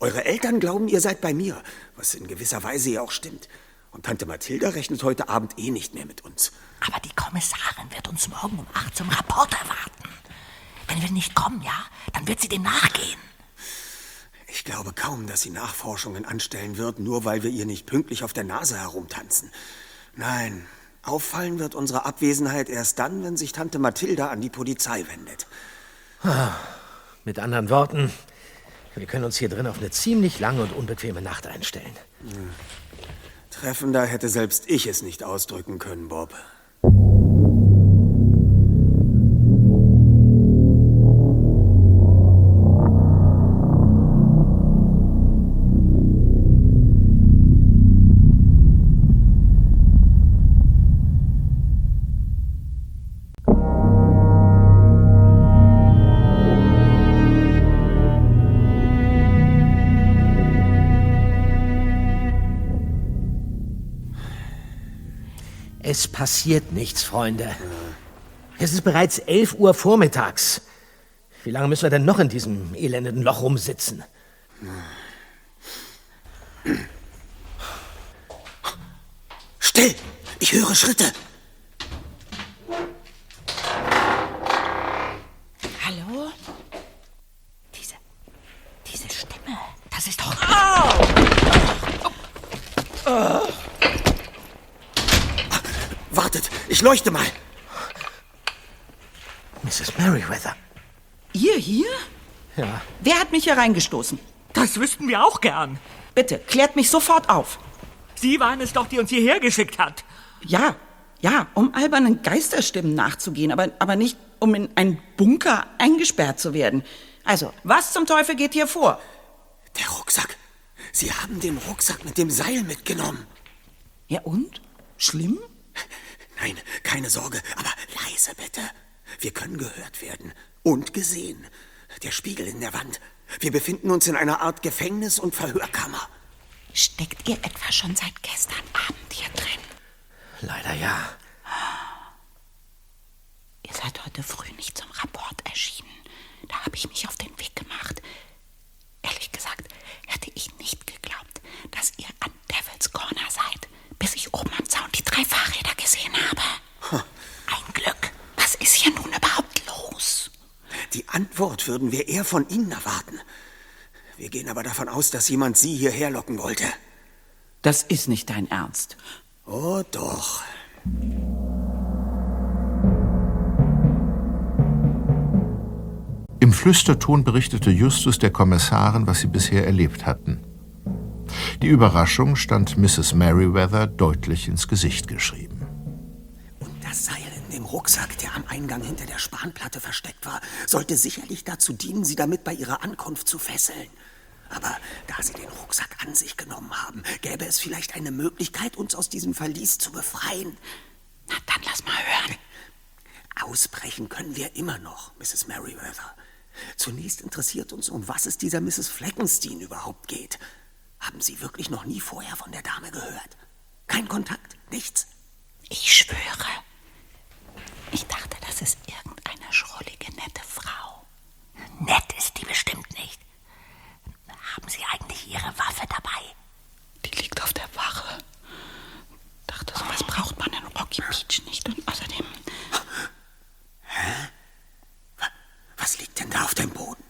[0.00, 1.62] Eure Eltern glauben, ihr seid bei mir,
[1.96, 3.48] was in gewisser Weise ja auch stimmt.
[3.92, 6.52] Und Tante Mathilda rechnet heute Abend eh nicht mehr mit uns.
[6.80, 10.08] Aber die Kommissarin wird uns morgen um acht zum Rapport erwarten.
[10.88, 13.20] Wenn wir nicht kommen, ja, dann wird sie dem nachgehen.
[14.48, 18.32] Ich glaube kaum, dass sie Nachforschungen anstellen wird, nur weil wir ihr nicht pünktlich auf
[18.32, 19.50] der Nase herumtanzen.
[20.14, 20.66] Nein,
[21.02, 25.46] auffallen wird unsere Abwesenheit erst dann, wenn sich Tante Mathilda an die Polizei wendet.
[27.24, 28.12] Mit anderen Worten,
[28.94, 31.96] wir können uns hier drin auf eine ziemlich lange und unbequeme Nacht einstellen.
[33.62, 36.34] Treffender hätte selbst ich es nicht ausdrücken können, Bob.
[65.92, 67.54] Es passiert nichts, Freunde.
[68.58, 70.62] Es ist bereits 11 Uhr vormittags.
[71.44, 74.02] Wie lange müssen wir denn noch in diesem elenden Loch rumsitzen?
[79.58, 79.94] Still!
[80.38, 81.12] Ich höre Schritte!
[85.84, 86.32] Hallo?
[87.74, 87.96] Diese.
[88.90, 89.58] diese Stimme.
[89.90, 90.34] Das ist doch.
[96.14, 96.50] Wartet,
[96.82, 97.24] ich leuchte mal.
[99.62, 99.96] Mrs.
[99.98, 100.56] Merriweather.
[101.32, 101.86] Ihr hier?
[102.56, 102.82] Ja.
[102.98, 104.18] Wer hat mich hier reingestoßen?
[104.52, 105.78] Das wüssten wir auch gern.
[106.16, 107.60] Bitte, klärt mich sofort auf.
[108.16, 110.02] Sie waren es doch, die uns hierher geschickt hat.
[110.44, 110.74] Ja,
[111.20, 116.82] ja, um albernen Geisterstimmen nachzugehen, aber, aber nicht, um in einen Bunker eingesperrt zu werden.
[117.22, 119.00] Also, was zum Teufel geht hier vor?
[119.78, 120.36] Der Rucksack.
[120.90, 123.24] Sie haben den Rucksack mit dem Seil mitgenommen.
[124.08, 124.60] Ja und?
[124.96, 125.38] Schlimm?
[126.42, 127.70] Nein, keine Sorge, aber
[128.02, 128.60] leise bitte.
[129.20, 130.32] Wir können gehört werden
[130.64, 131.46] und gesehen.
[132.02, 133.00] Der Spiegel in der Wand.
[133.38, 136.08] Wir befinden uns in einer Art Gefängnis und Verhörkammer.
[136.74, 139.60] Steckt ihr etwa schon seit gestern Abend hier drin?
[140.40, 141.10] Leider ja.
[143.64, 145.88] Ihr seid heute früh nicht zum Rapport erschienen.
[146.48, 148.02] Da habe ich mich auf den Weg gemacht.
[149.02, 149.68] Ehrlich gesagt,
[150.08, 154.90] hätte ich nicht geglaubt, dass ihr an Devil's Corner seid, bis ich oben am Zaun
[154.92, 157.04] die drei Fahrräder gesehen habe.
[157.46, 158.10] Ein Glück.
[158.36, 160.30] Was ist hier nun überhaupt los?
[161.42, 163.18] Antwort würden wir eher von Ihnen erwarten.
[164.16, 166.62] Wir gehen aber davon aus, dass jemand Sie hierher locken wollte.
[167.62, 168.96] Das ist nicht dein Ernst.
[169.44, 170.42] Oh doch.
[176.38, 180.44] Im Flüsterton berichtete Justus der Kommissarin, was sie bisher erlebt hatten.
[181.60, 183.14] Die Überraschung stand Mrs.
[183.14, 185.66] Merriweather deutlich ins Gesicht geschrieben.
[186.60, 191.44] Und das Seil in dem Rucksack, am Eingang hinter der Spanplatte versteckt war, sollte sicherlich
[191.44, 193.90] dazu dienen, sie damit bei ihrer Ankunft zu fesseln.
[194.50, 198.94] Aber da Sie den Rucksack an sich genommen haben, gäbe es vielleicht eine Möglichkeit, uns
[198.94, 200.56] aus diesem Verlies zu befreien.
[201.28, 202.36] Na, dann lass mal hören.
[203.40, 205.46] Ausbrechen können wir immer noch, Mrs.
[205.46, 206.14] Merriweather.
[206.76, 208.88] Zunächst interessiert uns, um was es dieser Mrs.
[208.88, 210.38] Fleckenstein überhaupt geht.
[211.00, 213.36] Haben Sie wirklich noch nie vorher von der Dame gehört?
[213.86, 214.56] Kein Kontakt?
[214.70, 215.06] Nichts?
[215.70, 216.46] Ich schwöre.
[217.92, 221.04] Ich dachte, das ist irgendeine schrullige, nette Frau.
[221.80, 223.20] Nett ist die bestimmt nicht.
[224.56, 226.34] Haben Sie eigentlich Ihre Waffe dabei?
[227.04, 228.18] Die liegt auf der Wache.
[229.46, 231.68] Dachte, sowas braucht man in Rocky Beach nicht.
[231.68, 232.26] Und außerdem.
[235.76, 237.04] Was liegt denn da auf dem Boden?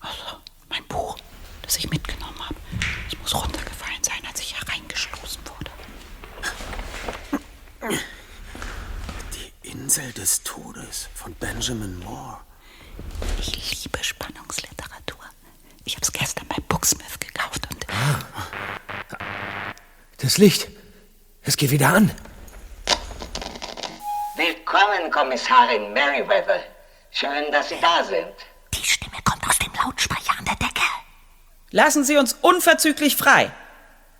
[0.00, 1.16] Also, mein Buch,
[1.62, 2.56] das ich mitgenommen habe.
[3.08, 5.70] Es muss runtergefallen sein, als ich hereingestoßen wurde.
[9.84, 12.38] Insel des Todes von Benjamin Moore.
[13.38, 15.18] Ich liebe Spannungsliteratur.
[15.84, 17.86] Ich habe es gestern bei Booksmith gekauft und.
[20.22, 20.68] Das Licht.
[21.42, 22.10] Es geht wieder an.
[24.36, 26.60] Willkommen, Kommissarin Merriweather.
[27.10, 28.34] Schön, dass Sie da sind.
[28.72, 30.88] Die Stimme kommt aus dem Lautsprecher an der Decke.
[31.72, 33.52] Lassen Sie uns unverzüglich frei.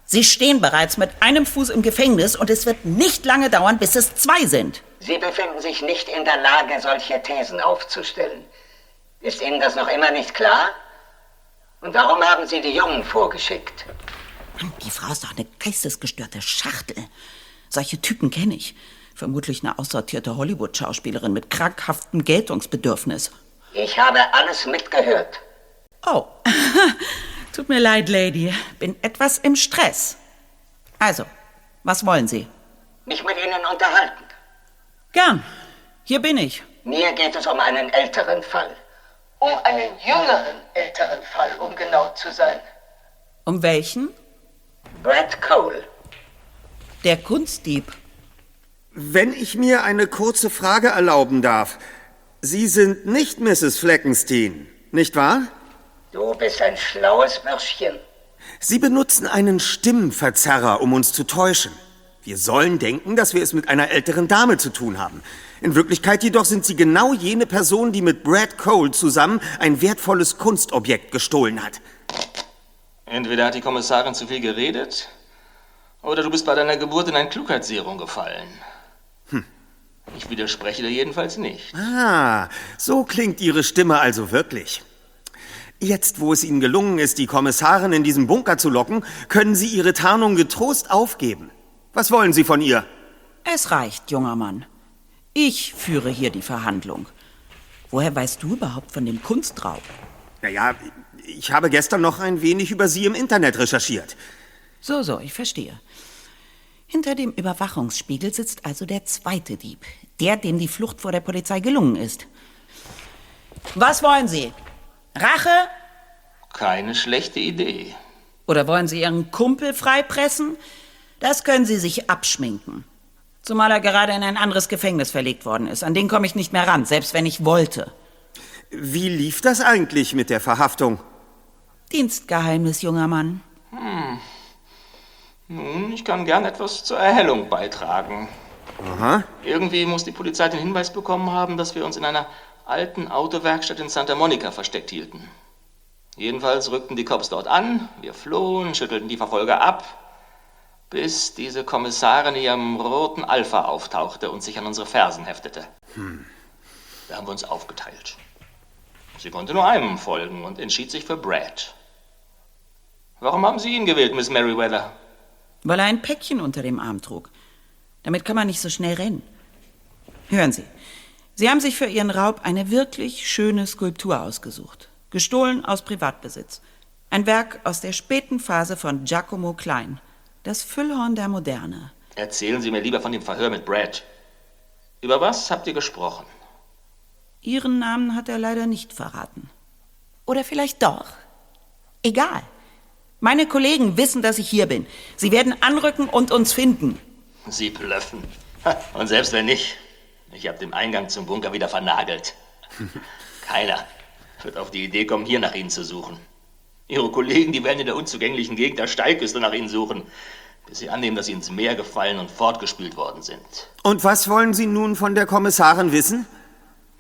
[0.07, 3.97] Sie stehen bereits mit einem Fuß im Gefängnis und es wird nicht lange dauern, bis
[3.97, 4.83] es zwei sind.
[5.01, 8.45] Sie befinden sich nicht in der Lage, solche Thesen aufzustellen.
[9.21, 10.69] Ist Ihnen das noch immer nicht klar?
[11.81, 13.87] Und warum haben Sie die Jungen vorgeschickt?
[14.61, 16.97] Mann, die Frau ist doch eine geistesgestörte Schachtel.
[17.69, 18.75] Solche Typen kenne ich.
[19.15, 23.31] Vermutlich eine aussortierte Hollywood-Schauspielerin mit krankhaftem Geltungsbedürfnis.
[23.73, 25.41] Ich habe alles mitgehört.
[26.07, 26.27] Oh,
[27.55, 28.53] tut mir leid, Lady.
[28.79, 30.17] Bin etwas im Stress.
[30.99, 31.25] Also,
[31.85, 32.47] was wollen Sie?
[33.07, 34.25] Mich mit Ihnen unterhalten.
[35.13, 35.43] Gern.
[36.05, 36.63] Hier bin ich.
[36.85, 38.77] Mir geht es um einen älteren Fall.
[39.39, 42.61] Um einen jüngeren älteren Fall, um genau zu sein.
[43.45, 44.11] Um welchen?
[45.03, 45.85] Brad Cole.
[47.05, 47.93] Der Kunstdieb.
[48.91, 51.79] Wenn ich mir eine kurze Frage erlauben darf.
[52.41, 53.79] Sie sind nicht Mrs.
[53.79, 55.49] Fleckenstein, nicht wahr?
[56.15, 57.99] Du bist ein schlaues Bürschchen.
[58.61, 61.73] Sie benutzen einen Stimmverzerrer, um uns zu täuschen.
[62.23, 65.25] Wir sollen denken, dass wir es mit einer älteren Dame zu tun haben.
[65.61, 70.39] In Wirklichkeit jedoch sind Sie genau jene Person, die mit Brad Cole zusammen ein wertvolles
[70.39, 71.81] Kunstobjekt gestohlen hat.
[73.07, 75.09] Entweder hat die Kommissarin zu viel geredet,
[76.01, 78.47] oder du bist bei deiner Geburt in ein Klugheitsserum gefallen.
[79.31, 79.45] Hm.
[80.17, 81.75] Ich widerspreche dir jedenfalls nicht.
[81.75, 82.49] Ah,
[82.79, 84.85] so klingt Ihre Stimme also wirklich.
[85.85, 89.67] Jetzt, wo es Ihnen gelungen ist, die Kommissarin in diesen Bunker zu locken, können Sie
[89.67, 91.51] Ihre Tarnung getrost aufgeben.
[91.93, 92.87] Was wollen Sie von ihr?
[93.45, 94.65] Es reicht, junger Mann.
[95.35, 97.05] Ich führe hier die Verhandlung.
[97.91, 99.83] Woher weißt du überhaupt von dem Kunstraub?
[100.41, 100.75] Naja,
[101.27, 104.17] ich habe gestern noch ein wenig über Sie im Internet recherchiert.
[104.81, 105.79] So, so, ich verstehe.
[106.87, 109.85] Hinter dem Überwachungsspiegel sitzt also der zweite Dieb.
[110.19, 112.27] Der, dem die Flucht vor der Polizei gelungen ist.
[113.75, 114.51] Was wollen Sie?
[115.15, 115.69] Rache?
[116.53, 117.95] Keine schlechte Idee.
[118.47, 120.57] Oder wollen Sie Ihren Kumpel freipressen?
[121.21, 122.85] Das können Sie sich abschminken.
[123.43, 125.85] Zumal er gerade in ein anderes Gefängnis verlegt worden ist.
[125.85, 127.93] An den komme ich nicht mehr ran, selbst wenn ich wollte.
[128.71, 130.99] Wie lief das eigentlich mit der Verhaftung?
[131.93, 133.43] Dienstgeheimnis, junger Mann.
[133.71, 134.19] Hm.
[135.49, 138.29] Nun, ich kann gern etwas zur Erhellung beitragen.
[138.83, 139.23] Aha.
[139.45, 142.27] Irgendwie muss die Polizei den Hinweis bekommen haben, dass wir uns in einer
[142.67, 145.29] alten Autowerkstatt in Santa Monica versteckt hielten.
[146.17, 149.85] Jedenfalls rückten die Cops dort an, wir flohen, schüttelten die Verfolger ab,
[150.91, 155.67] bis diese Kommissarin in ihrem roten Alpha auftauchte und sich an unsere Fersen heftete.
[155.95, 156.25] Hm.
[157.09, 158.17] Da haben wir uns aufgeteilt.
[159.19, 161.75] Sie konnte nur einem folgen und entschied sich für Brad.
[163.21, 164.93] Warum haben Sie ihn gewählt, Miss Merriweather?
[165.63, 167.31] Weil er ein Päckchen unter dem Arm trug.
[168.03, 169.23] Damit kann man nicht so schnell rennen.
[170.29, 170.65] Hören Sie,
[171.37, 174.89] Sie haben sich für Ihren Raub eine wirklich schöne Skulptur ausgesucht.
[175.11, 176.61] Gestohlen aus Privatbesitz.
[177.11, 180.01] Ein Werk aus der späten Phase von Giacomo Klein.
[180.45, 181.93] Das Füllhorn der Moderne.
[182.15, 184.05] Erzählen Sie mir lieber von dem Verhör mit Brad.
[185.01, 186.25] Über was habt ihr gesprochen?
[187.41, 189.51] Ihren Namen hat er leider nicht verraten.
[190.27, 191.07] Oder vielleicht doch.
[192.03, 192.43] Egal.
[193.21, 194.87] Meine Kollegen wissen, dass ich hier bin.
[195.17, 196.99] Sie werden anrücken und uns finden.
[197.49, 198.23] Sie blöffen.
[198.95, 199.77] Und selbst wenn nicht,
[200.35, 202.35] ich habe den Eingang zum Bunker wieder vernagelt.
[203.47, 203.85] Keiner
[204.43, 206.19] wird auf die Idee kommen, hier nach Ihnen zu suchen.
[206.89, 210.03] Ihre Kollegen, die werden in der unzugänglichen Gegend der Steilküste nach Ihnen suchen,
[210.67, 213.41] bis sie annehmen, dass Sie ins Meer gefallen und fortgespült worden sind.
[213.83, 216.27] Und was wollen Sie nun von der Kommissarin wissen?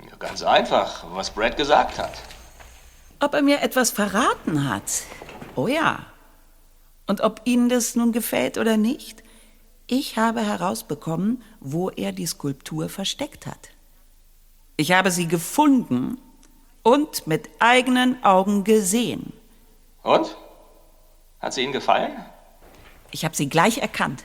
[0.09, 2.12] Ja, ganz einfach, was Brad gesagt hat.
[3.20, 5.03] Ob er mir etwas verraten hat?
[5.55, 6.07] Oh ja.
[7.07, 9.24] Und ob Ihnen das nun gefällt oder nicht?
[9.87, 13.70] Ich habe herausbekommen, wo er die Skulptur versteckt hat.
[14.77, 16.18] Ich habe sie gefunden
[16.83, 19.33] und mit eigenen Augen gesehen.
[20.03, 20.37] Und?
[21.40, 22.12] Hat sie Ihnen gefallen?
[23.11, 24.25] Ich habe sie gleich erkannt.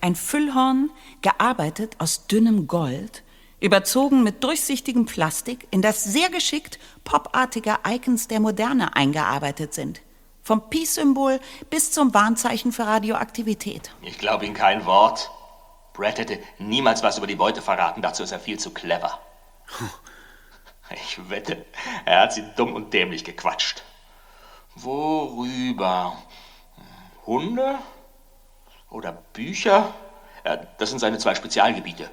[0.00, 0.90] Ein Füllhorn,
[1.20, 3.22] gearbeitet aus dünnem Gold,
[3.60, 10.00] überzogen mit durchsichtigem Plastik, in das sehr geschickt popartige Icons der Moderne eingearbeitet sind.
[10.42, 13.90] Vom Peace-Symbol bis zum Warnzeichen für Radioaktivität.
[14.02, 15.30] Ich glaube Ihnen kein Wort.
[15.92, 19.20] Brad hätte niemals was über die Beute verraten, dazu ist er viel zu clever.
[20.90, 21.64] Ich wette,
[22.04, 23.84] er hat sie dumm und dämlich gequatscht.
[24.74, 26.16] Worüber?
[27.26, 27.78] Hunde?
[28.88, 29.94] Oder Bücher?
[30.44, 32.10] Ja, das sind seine zwei Spezialgebiete.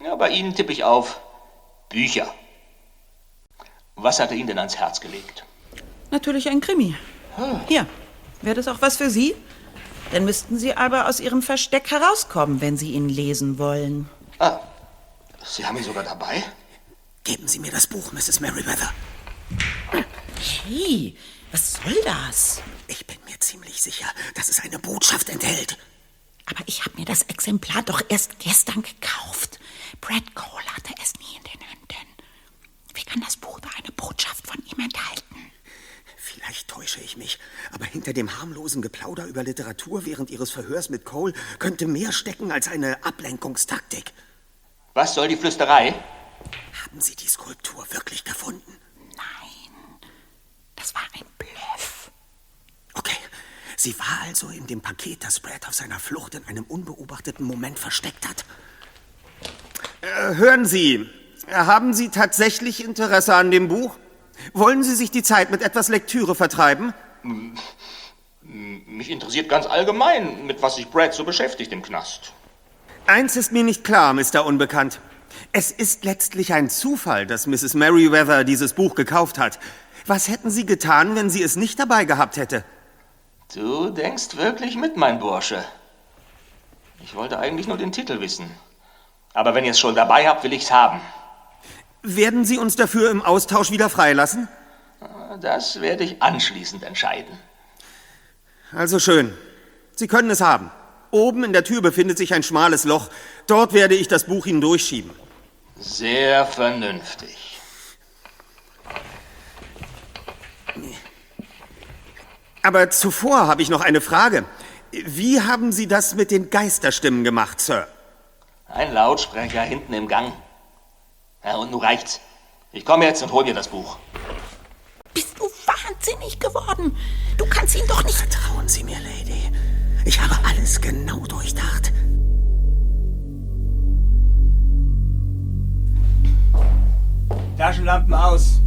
[0.00, 1.20] Ja, bei Ihnen tippe ich auf
[1.88, 2.32] Bücher.
[3.94, 5.44] Was hat er Ihnen denn ans Herz gelegt?
[6.10, 6.94] Natürlich ein Krimi.
[7.68, 7.86] Hier,
[8.42, 9.34] wäre das auch was für Sie?
[10.12, 14.08] Dann müssten Sie aber aus Ihrem Versteck herauskommen, wenn Sie ihn lesen wollen.
[14.38, 14.58] Ah,
[15.44, 16.42] Sie haben ihn sogar dabei?
[17.24, 18.40] Geben Sie mir das Buch, Mrs.
[18.40, 18.92] Merriweather.
[20.66, 21.16] Hey,
[21.52, 22.62] was soll das?
[22.88, 25.78] Ich bin mir ziemlich sicher, dass es eine Botschaft enthält.
[26.46, 29.60] Aber ich habe mir das Exemplar doch erst gestern gekauft.
[30.00, 32.08] Brad Cole hatte es nie in den Händen.
[32.94, 35.52] Wie kann das Buch nur eine Botschaft von ihm enthalten?
[36.32, 37.40] Vielleicht täusche ich mich,
[37.72, 42.52] aber hinter dem harmlosen Geplauder über Literatur während Ihres Verhörs mit Cole könnte mehr stecken
[42.52, 44.12] als eine Ablenkungstaktik.
[44.94, 45.92] Was soll die Flüsterei?
[46.84, 48.76] Haben Sie die Skulptur wirklich gefunden?
[49.16, 50.08] Nein,
[50.76, 52.12] das war ein Bluff.
[52.94, 53.16] Okay,
[53.76, 57.78] sie war also in dem Paket, das Brad auf seiner Flucht in einem unbeobachteten Moment
[57.78, 58.44] versteckt hat.
[60.00, 61.10] Äh, hören Sie,
[61.50, 63.98] haben Sie tatsächlich Interesse an dem Buch?
[64.52, 66.94] Wollen Sie sich die Zeit mit etwas Lektüre vertreiben?
[68.42, 72.32] Mich interessiert ganz allgemein, mit was sich Brad so beschäftigt im Knast.
[73.06, 74.44] Eins ist mir nicht klar, Mr.
[74.44, 75.00] Unbekannt.
[75.52, 77.74] Es ist letztlich ein Zufall, dass Mrs.
[77.74, 79.58] Merriweather dieses Buch gekauft hat.
[80.06, 82.64] Was hätten Sie getan, wenn sie es nicht dabei gehabt hätte?
[83.54, 85.64] Du denkst wirklich mit, mein Bursche.
[87.02, 88.50] Ich wollte eigentlich nur den Titel wissen.
[89.34, 91.00] Aber wenn ihr es schon dabei habt, will ich's haben.
[92.02, 94.48] Werden Sie uns dafür im Austausch wieder freilassen?
[95.40, 97.38] Das werde ich anschließend entscheiden.
[98.72, 99.36] Also schön.
[99.96, 100.70] Sie können es haben.
[101.10, 103.08] Oben in der Tür befindet sich ein schmales Loch.
[103.46, 105.10] Dort werde ich das Buch Ihnen durchschieben.
[105.78, 107.58] Sehr vernünftig.
[112.62, 114.44] Aber zuvor habe ich noch eine Frage.
[114.92, 117.88] Wie haben Sie das mit den Geisterstimmen gemacht, Sir?
[118.68, 120.32] Ein Lautsprecher hinten im Gang.
[121.42, 122.20] Ja, und nun reicht's.
[122.72, 123.98] Ich komme jetzt und hol mir das Buch.
[125.14, 126.94] Bist du wahnsinnig geworden?
[127.38, 128.16] Du kannst ihn doch nicht.
[128.16, 129.50] Vertrauen Sie mir, Lady.
[130.04, 131.92] Ich habe alles genau durchdacht.
[137.56, 138.60] Taschenlampen aus.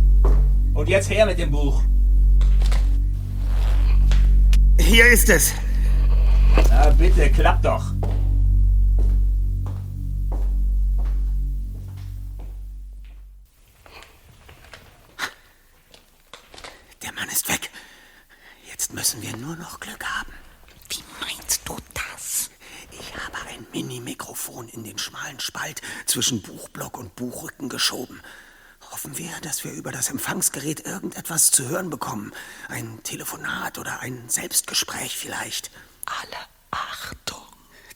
[0.73, 1.81] Und jetzt her mit dem Buch.
[4.79, 5.53] Hier ist es.
[6.69, 7.93] Na bitte, klappt doch.
[18.93, 20.31] Jetzt müssen wir nur noch Glück haben.
[20.89, 22.51] Wie meinst du das?
[22.91, 28.21] Ich habe ein Mini-Mikrofon in den schmalen Spalt zwischen Buchblock und Buchrücken geschoben.
[28.91, 32.33] Hoffen wir, dass wir über das Empfangsgerät irgendetwas zu hören bekommen.
[32.67, 35.71] Ein Telefonat oder ein Selbstgespräch vielleicht.
[36.05, 36.37] Alle
[36.69, 37.41] Achtung.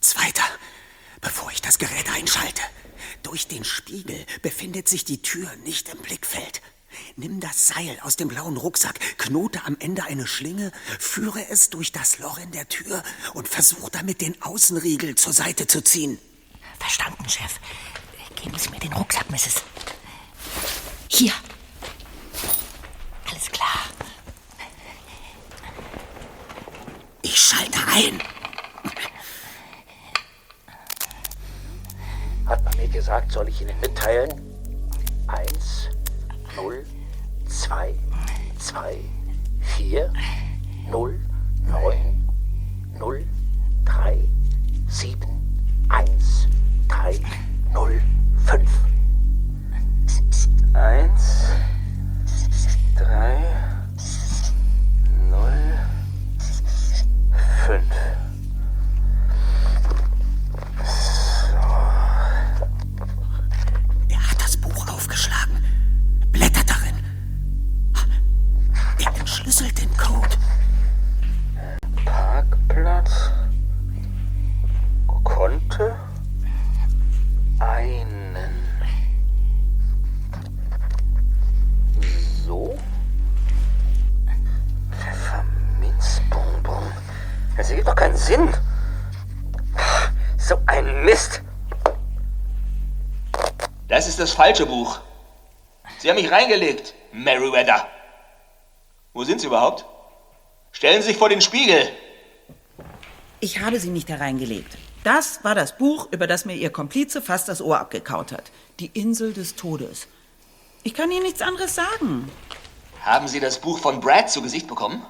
[0.02, 0.46] Zweiter,
[1.22, 2.64] bevor ich das Gerät einschalte.
[3.22, 6.64] Durch den Spiegel befindet sich die Tür nicht im Blickfeld.
[7.16, 11.92] Nimm das Seil aus dem blauen Rucksack, knote am Ende eine Schlinge, führe es durch
[11.92, 16.20] das Loch in der Tür und versuch damit den Außenriegel zur Seite zu ziehen.
[16.80, 17.60] Verstanden, Chef.
[18.36, 19.64] Geben Sie mir den Rucksack, Mrs.
[21.10, 21.34] Hier.
[23.30, 23.80] Alles klar.
[27.24, 28.22] Ich schalte ein.
[32.46, 34.30] Hat man mir gesagt, soll ich Ihnen mitteilen?
[35.28, 35.90] Eins,
[36.58, 36.84] 0
[37.46, 37.94] 2
[38.58, 39.06] 2
[39.78, 40.10] 4
[40.90, 41.20] 0
[41.68, 42.18] 9
[42.98, 43.26] 0
[43.86, 44.28] 3
[44.90, 45.37] 7
[94.48, 95.00] falsche Buch.
[96.00, 97.86] Sie haben mich reingelegt, Meriwether.
[99.14, 99.86] Wo sind Sie überhaupt?
[100.72, 101.90] Stellen Sie sich vor den Spiegel.
[103.42, 104.78] Ich habe sie nicht hereingelegt.
[105.04, 108.46] Das war das Buch, über das mir Ihr Komplize fast das Ohr abgekaut hat.
[108.80, 110.08] Die Insel des Todes.
[110.84, 112.32] Ich kann Ihnen nichts anderes sagen.
[113.02, 115.06] Haben Sie das Buch von Brad zu Gesicht bekommen?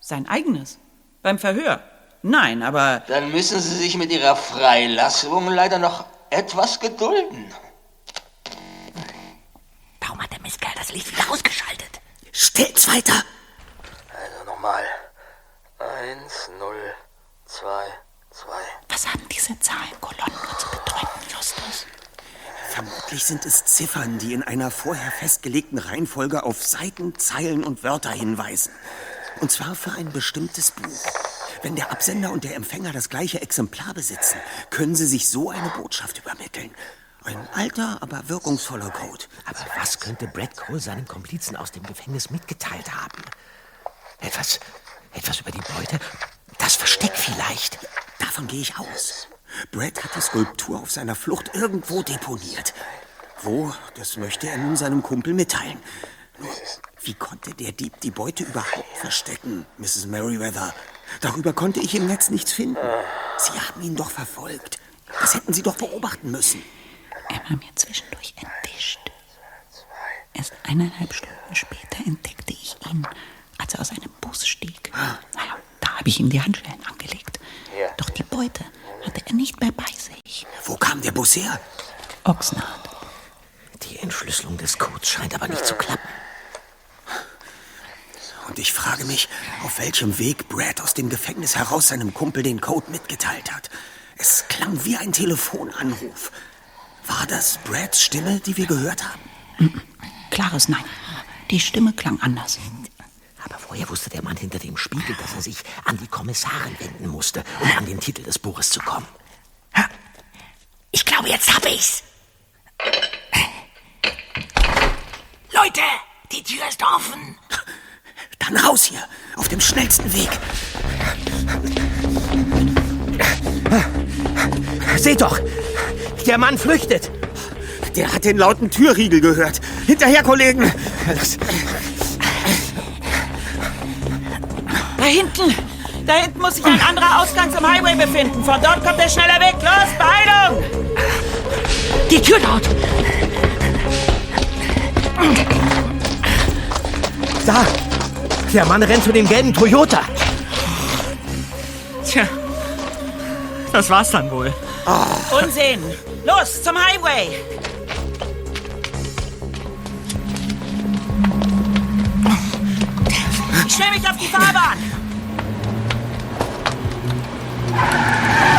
[0.00, 0.80] Sein eigenes.
[1.22, 1.84] Beim Verhör.
[2.22, 3.04] Nein, aber.
[3.06, 7.54] Dann müssen Sie sich mit Ihrer Freilassung leider noch etwas gedulden.
[10.20, 12.02] Warum hat der Mistkerl das Licht wieder ausgeschaltet?
[12.30, 13.24] Stellt's weiter!
[14.12, 14.84] Also nochmal.
[15.78, 16.94] Eins, null,
[17.46, 17.86] zwei,
[18.30, 18.60] zwei.
[18.90, 21.86] Was haben diese Zahlenkolonnen nur zu bedeuten, Justus?
[22.68, 28.10] Vermutlich sind es Ziffern, die in einer vorher festgelegten Reihenfolge auf Seiten, Zeilen und Wörter
[28.10, 28.72] hinweisen.
[29.40, 31.02] Und zwar für ein bestimmtes Buch.
[31.62, 35.70] Wenn der Absender und der Empfänger das gleiche Exemplar besitzen, können sie sich so eine
[35.70, 36.74] Botschaft übermitteln.
[37.24, 39.24] Ein alter, aber wirkungsvoller Code.
[39.44, 43.22] Aber was könnte Brad Cole seinem Komplizen aus dem Gefängnis mitgeteilt haben?
[44.20, 44.58] Etwas,
[45.12, 45.98] etwas über die Beute?
[46.58, 47.78] Das Versteck vielleicht?
[48.18, 49.28] Davon gehe ich aus.
[49.70, 52.72] Brad hat die Skulptur auf seiner Flucht irgendwo deponiert.
[53.42, 55.78] Wo, das möchte er nun seinem Kumpel mitteilen.
[56.38, 56.50] Nur,
[57.02, 60.06] wie konnte der Dieb die Beute überhaupt verstecken, Mrs.
[60.06, 60.72] Merriweather?
[61.20, 62.78] Darüber konnte ich im Netz nichts finden.
[63.36, 64.78] Sie haben ihn doch verfolgt.
[65.20, 66.62] Das hätten Sie doch beobachten müssen.
[67.30, 68.98] Er war mir zwischendurch entwischt.
[70.34, 73.06] Erst eineinhalb Stunden später entdeckte ich ihn,
[73.58, 74.90] als er aus einem Bus stieg.
[74.92, 77.38] Naja, da habe ich ihm die Handschellen angelegt.
[77.98, 78.64] Doch die Beute
[79.06, 80.44] hatte er nicht mehr bei sich.
[80.64, 81.60] Wo kam der Bus her?
[82.24, 82.88] Oxnard.
[83.82, 86.08] Die Entschlüsselung des Codes scheint aber nicht zu klappen.
[88.48, 89.28] Und ich frage mich,
[89.64, 93.70] auf welchem Weg Brad aus dem Gefängnis heraus seinem Kumpel den Code mitgeteilt hat.
[94.16, 96.32] Es klang wie ein Telefonanruf.
[97.06, 99.82] War das Brads Stimme, die wir gehört haben?
[100.30, 100.84] Klares Nein.
[101.50, 102.58] Die Stimme klang anders.
[103.44, 107.08] Aber woher wusste der Mann hinter dem Spiegel, dass er sich an die Kommissarin wenden
[107.08, 109.06] musste, um an den Titel des Buches zu kommen?
[110.92, 112.02] Ich glaube, jetzt hab ich's.
[115.52, 115.80] Leute,
[116.32, 117.36] die Tür ist offen.
[118.38, 120.30] Dann raus hier, auf dem schnellsten Weg.
[124.96, 125.38] Seht doch,
[126.26, 127.10] der Mann flüchtet.
[127.96, 129.60] Der hat den lauten Türriegel gehört.
[129.86, 130.72] Hinterher, Kollegen.
[134.96, 135.54] Da hinten!
[136.06, 138.44] Da hinten muss sich ein anderer Ausgang zum Highway befinden.
[138.44, 139.54] Von dort kommt der schneller Weg.
[139.62, 140.64] Los, Beeilung!
[142.10, 142.68] Die Tür dort.
[147.46, 147.66] Da,
[148.52, 150.00] der Mann rennt zu dem gelben Toyota.
[152.04, 152.26] Tja,
[153.72, 154.52] das war's dann wohl.
[155.30, 155.82] Unsinn!
[156.24, 157.28] Los, zum Highway!
[163.66, 164.78] Ich stell mich auf die Fahrbahn!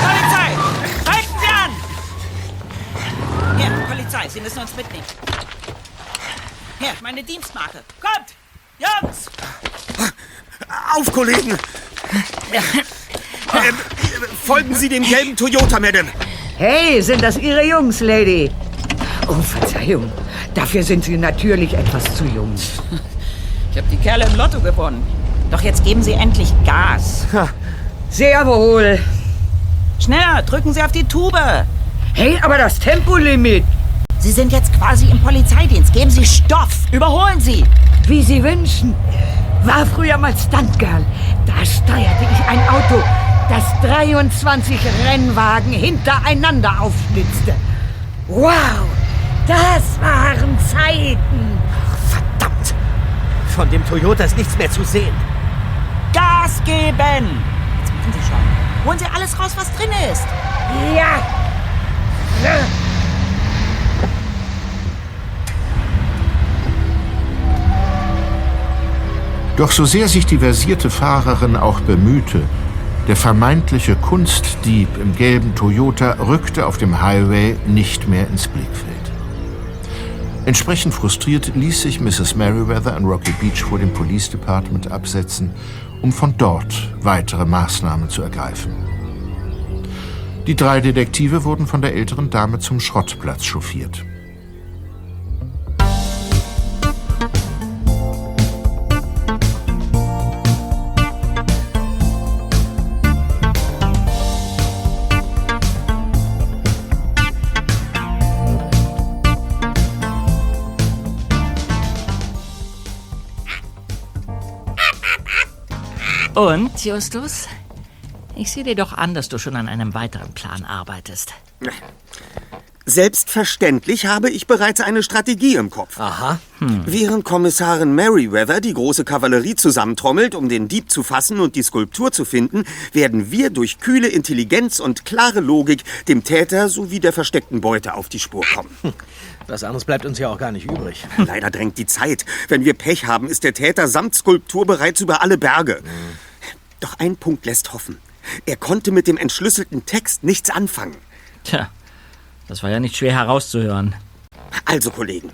[0.02, 0.50] Polizei!
[1.12, 1.72] Halten Sie an!
[3.58, 5.06] Hier, Polizei, Sie müssen uns mitnehmen.
[6.80, 7.84] Hier, meine Dienstmarke.
[8.00, 8.36] Kommt!
[8.80, 9.30] Jungs!
[10.96, 11.58] Auf, Kollegen!
[13.54, 13.76] Ähm,
[14.42, 16.10] folgen Sie dem gelben Toyota, Madame.
[16.58, 18.50] Hey, sind das Ihre Jungs, Lady?
[19.28, 20.12] Oh, Verzeihung.
[20.54, 22.54] Dafür sind Sie natürlich etwas zu jung.
[23.72, 25.02] Ich habe die Kerle im Lotto gewonnen.
[25.50, 27.26] Doch jetzt geben Sie endlich Gas.
[28.10, 29.00] Sehr wohl.
[30.00, 31.40] Schneller, drücken Sie auf die Tube.
[32.14, 33.64] Hey, aber das Tempolimit.
[34.20, 35.94] Sie sind jetzt quasi im Polizeidienst.
[35.94, 36.70] Geben Sie Stoff.
[36.92, 37.64] Überholen Sie.
[38.08, 38.94] Wie Sie wünschen.
[39.64, 41.06] War früher mal Stuntgirl.
[41.46, 43.02] Da steuerte ich ein Auto,
[43.52, 47.54] das 23 Rennwagen hintereinander aufschlitzte.
[48.30, 48.88] Wow,
[49.46, 51.60] das waren Zeiten.
[52.08, 52.74] Verdammt!
[53.48, 55.14] Von dem Toyota ist nichts mehr zu sehen.
[56.14, 57.28] Gas geben.
[57.82, 58.86] Jetzt machen Sie schon.
[58.86, 60.26] Holen Sie alles raus, was drin ist.
[60.96, 61.20] Ja.
[69.58, 72.44] Doch so sehr sich die versierte Fahrerin auch bemühte,
[73.12, 79.12] der vermeintliche Kunstdieb im gelben Toyota rückte auf dem Highway nicht mehr ins Blickfeld.
[80.46, 82.38] Entsprechend frustriert ließ sich Mrs.
[82.38, 85.52] Merriweather in Rocky Beach vor dem Police Department absetzen,
[86.02, 88.72] um von dort weitere Maßnahmen zu ergreifen.
[90.48, 94.06] Die drei Detektive wurden von der älteren Dame zum Schrottplatz chauffiert.
[116.36, 117.48] Und, Justus?
[118.36, 121.34] Ich sehe dir doch an, dass du schon an einem weiteren Plan arbeitest.
[122.86, 126.00] Selbstverständlich habe ich bereits eine Strategie im Kopf.
[126.00, 126.40] Aha.
[126.60, 132.12] Während Kommissarin Merriweather die große Kavallerie zusammentrommelt, um den Dieb zu fassen und die Skulptur
[132.12, 137.62] zu finden, werden wir durch kühle Intelligenz und klare Logik dem Täter sowie der versteckten
[137.62, 138.76] Beute auf die Spur kommen.
[139.52, 141.06] Was anderes bleibt uns ja auch gar nicht übrig.
[141.18, 142.26] Leider drängt die Zeit.
[142.48, 145.82] Wenn wir Pech haben, ist der Täter samt Skulptur bereits über alle Berge.
[146.80, 147.98] Doch ein Punkt lässt hoffen.
[148.46, 150.96] Er konnte mit dem entschlüsselten Text nichts anfangen.
[151.44, 151.70] Tja,
[152.48, 153.94] das war ja nicht schwer herauszuhören.
[154.64, 155.34] Also, Kollegen.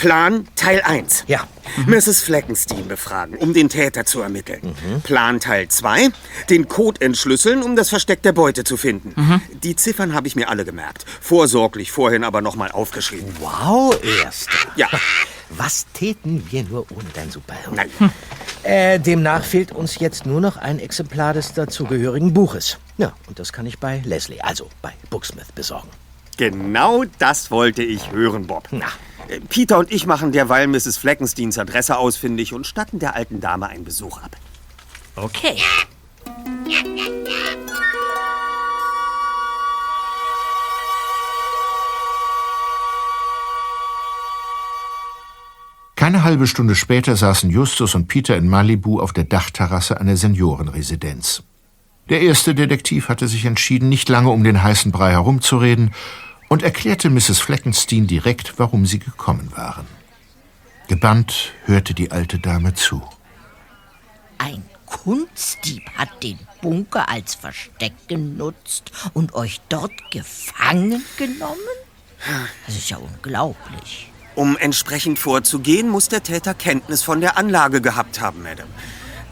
[0.00, 1.24] Plan Teil 1.
[1.26, 1.46] Ja.
[1.86, 2.22] Mrs.
[2.22, 4.74] Fleckenstein befragen, um den Täter zu ermitteln.
[5.02, 6.08] Plan Teil 2.
[6.48, 9.42] Den Code entschlüsseln, um das Versteck der Beute zu finden.
[9.62, 11.04] Die Ziffern habe ich mir alle gemerkt.
[11.20, 13.30] Vorsorglich vorhin aber nochmal aufgeschrieben.
[13.40, 13.94] Wow,
[14.24, 14.50] Erster.
[14.76, 14.88] Ja.
[15.50, 17.74] Was täten wir nur ohne dein Superhirn?
[17.74, 17.90] Nein.
[18.62, 22.78] Äh, demnach fehlt uns jetzt nur noch ein Exemplar des dazugehörigen Buches.
[22.96, 25.88] Ja, und das kann ich bei Leslie, also bei Booksmith, besorgen.
[26.38, 28.68] Genau das wollte ich hören, Bob.
[28.70, 28.86] Na.
[29.48, 30.96] Peter und ich machen derweil Mrs.
[30.96, 34.36] Fleckensteins Adresse ausfindig und statten der alten Dame einen Besuch ab.
[35.16, 35.56] Okay.
[45.94, 51.42] Keine halbe Stunde später saßen Justus und Peter in Malibu auf der Dachterrasse einer Seniorenresidenz.
[52.08, 55.92] Der erste Detektiv hatte sich entschieden, nicht lange um den heißen Brei herumzureden
[56.50, 57.38] und erklärte Mrs.
[57.38, 59.86] Fleckenstein direkt, warum sie gekommen waren.
[60.88, 63.00] Gebannt hörte die alte Dame zu.
[64.36, 71.56] Ein Kunstdieb hat den Bunker als Versteck genutzt und euch dort gefangen genommen?
[72.66, 74.10] Das ist ja unglaublich.
[74.34, 78.70] Um entsprechend vorzugehen, muss der Täter Kenntnis von der Anlage gehabt haben, Madame.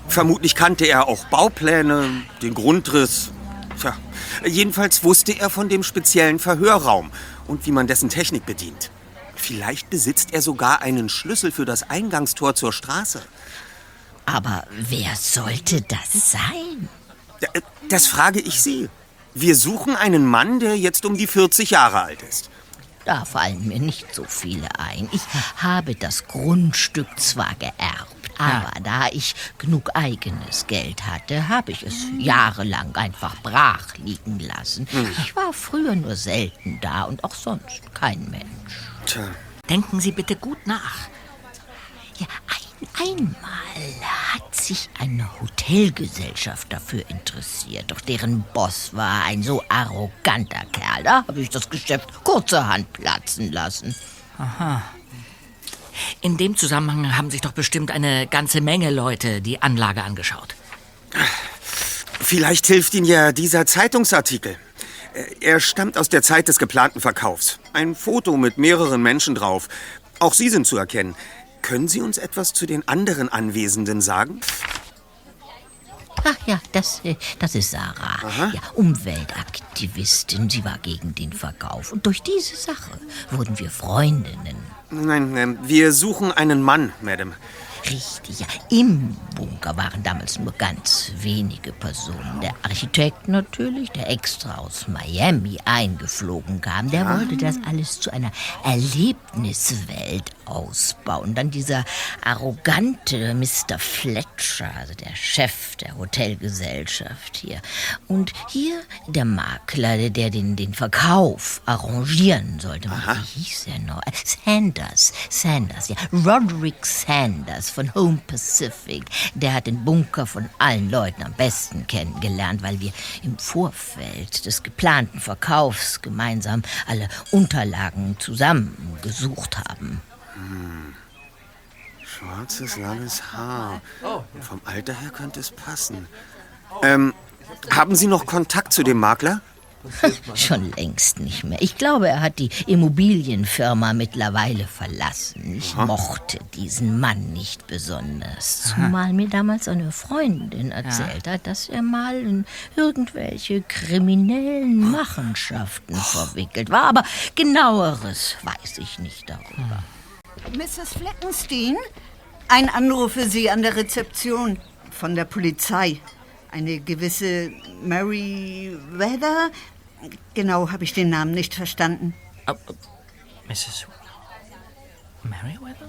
[0.06, 3.32] Vermutlich kannte er auch Baupläne, den Grundriss.
[3.80, 3.96] Tja,
[4.44, 7.10] jedenfalls wusste er von dem speziellen Verhörraum
[7.46, 8.90] und wie man dessen Technik bedient.
[9.36, 13.22] Vielleicht besitzt er sogar einen Schlüssel für das Eingangstor zur Straße.
[14.26, 16.88] Aber wer sollte das sein?
[17.40, 18.88] D- Das frage ich Sie.
[19.34, 22.50] Wir suchen einen Mann, der jetzt um die 40 Jahre alt ist.
[23.04, 25.08] Da fallen mir nicht so viele ein.
[25.12, 25.22] Ich
[25.62, 32.06] habe das Grundstück zwar geerbt, aber da ich genug eigenes Geld hatte, habe ich es
[32.18, 34.86] jahrelang einfach brach liegen lassen.
[35.20, 38.46] Ich war früher nur selten da und auch sonst kein Mensch.
[39.06, 39.22] Tja.
[39.68, 41.08] Denken Sie bitte gut nach.
[42.18, 49.62] Ja, ein, einmal hat sich eine Hotelgesellschaft dafür interessiert, doch deren Boss war ein so
[49.68, 51.02] arroganter Kerl.
[51.04, 53.94] Da habe ich das Geschäft kurzerhand platzen lassen.
[54.38, 54.82] Aha.
[56.20, 60.54] In dem Zusammenhang haben sich doch bestimmt eine ganze Menge Leute die Anlage angeschaut.
[62.20, 64.56] Vielleicht hilft Ihnen ja dieser Zeitungsartikel.
[65.14, 67.58] Äh, Er stammt aus der Zeit des geplanten Verkaufs.
[67.72, 69.68] Ein Foto mit mehreren Menschen drauf.
[70.18, 71.14] Auch Sie sind zu erkennen.
[71.62, 74.40] Können Sie uns etwas zu den anderen Anwesenden sagen?
[76.24, 78.50] Ach ja, das, äh, das ist Sarah.
[78.52, 80.50] Ja, Umweltaktivistin.
[80.50, 81.92] Sie war gegen den Verkauf.
[81.92, 82.90] Und durch diese Sache
[83.30, 84.56] wurden wir Freundinnen.
[84.90, 87.32] Nein, ähm, wir suchen einen Mann, Madame.
[87.90, 88.46] Richtig, ja.
[88.70, 92.40] Im Bunker waren damals nur ganz wenige Personen.
[92.42, 98.30] Der Architekt natürlich, der extra aus Miami eingeflogen kam, der wollte das alles zu einer
[98.64, 101.34] Erlebniswelt ausbauen.
[101.34, 101.84] Dann dieser
[102.22, 103.78] arrogante Mr.
[103.78, 107.60] Fletcher, also der Chef der Hotelgesellschaft hier.
[108.06, 112.90] Und hier der Makler, der den, den Verkauf arrangieren sollte.
[112.90, 114.00] Wie hieß er noch?
[114.44, 115.96] Sanders, Sanders, ja.
[116.12, 119.04] Roderick Sanders von Home Pacific.
[119.36, 122.90] Der hat den Bunker von allen Leuten am besten kennengelernt, weil wir
[123.22, 130.00] im Vorfeld des geplanten Verkaufs gemeinsam alle Unterlagen zusammengesucht haben.
[130.34, 130.94] Hm.
[132.04, 133.80] Schwarzes, langes Haar.
[134.34, 136.08] Und vom Alter her könnte es passen.
[136.82, 137.14] Ähm,
[137.70, 139.40] haben Sie noch Kontakt zu dem Makler?
[140.34, 141.60] Schon längst nicht mehr.
[141.60, 145.54] Ich glaube, er hat die Immobilienfirma mittlerweile verlassen.
[145.56, 145.86] Ich Aha.
[145.86, 148.62] mochte diesen Mann nicht besonders.
[148.74, 152.44] Zumal mir damals eine Freundin erzählt hat, dass er mal in
[152.76, 156.84] irgendwelche kriminellen Machenschaften verwickelt war.
[156.84, 157.02] Aber
[157.34, 159.82] genaueres weiß ich nicht darüber.
[160.56, 160.94] Mrs.
[160.96, 161.76] Fleckenstein?
[162.48, 164.58] Ein Anruf für Sie an der Rezeption
[164.90, 166.00] von der Polizei.
[166.50, 169.50] Eine gewisse Mary Weather?
[170.34, 172.14] Genau habe ich den Namen nicht verstanden.
[173.48, 173.86] Mrs.
[175.22, 175.88] Meriwether?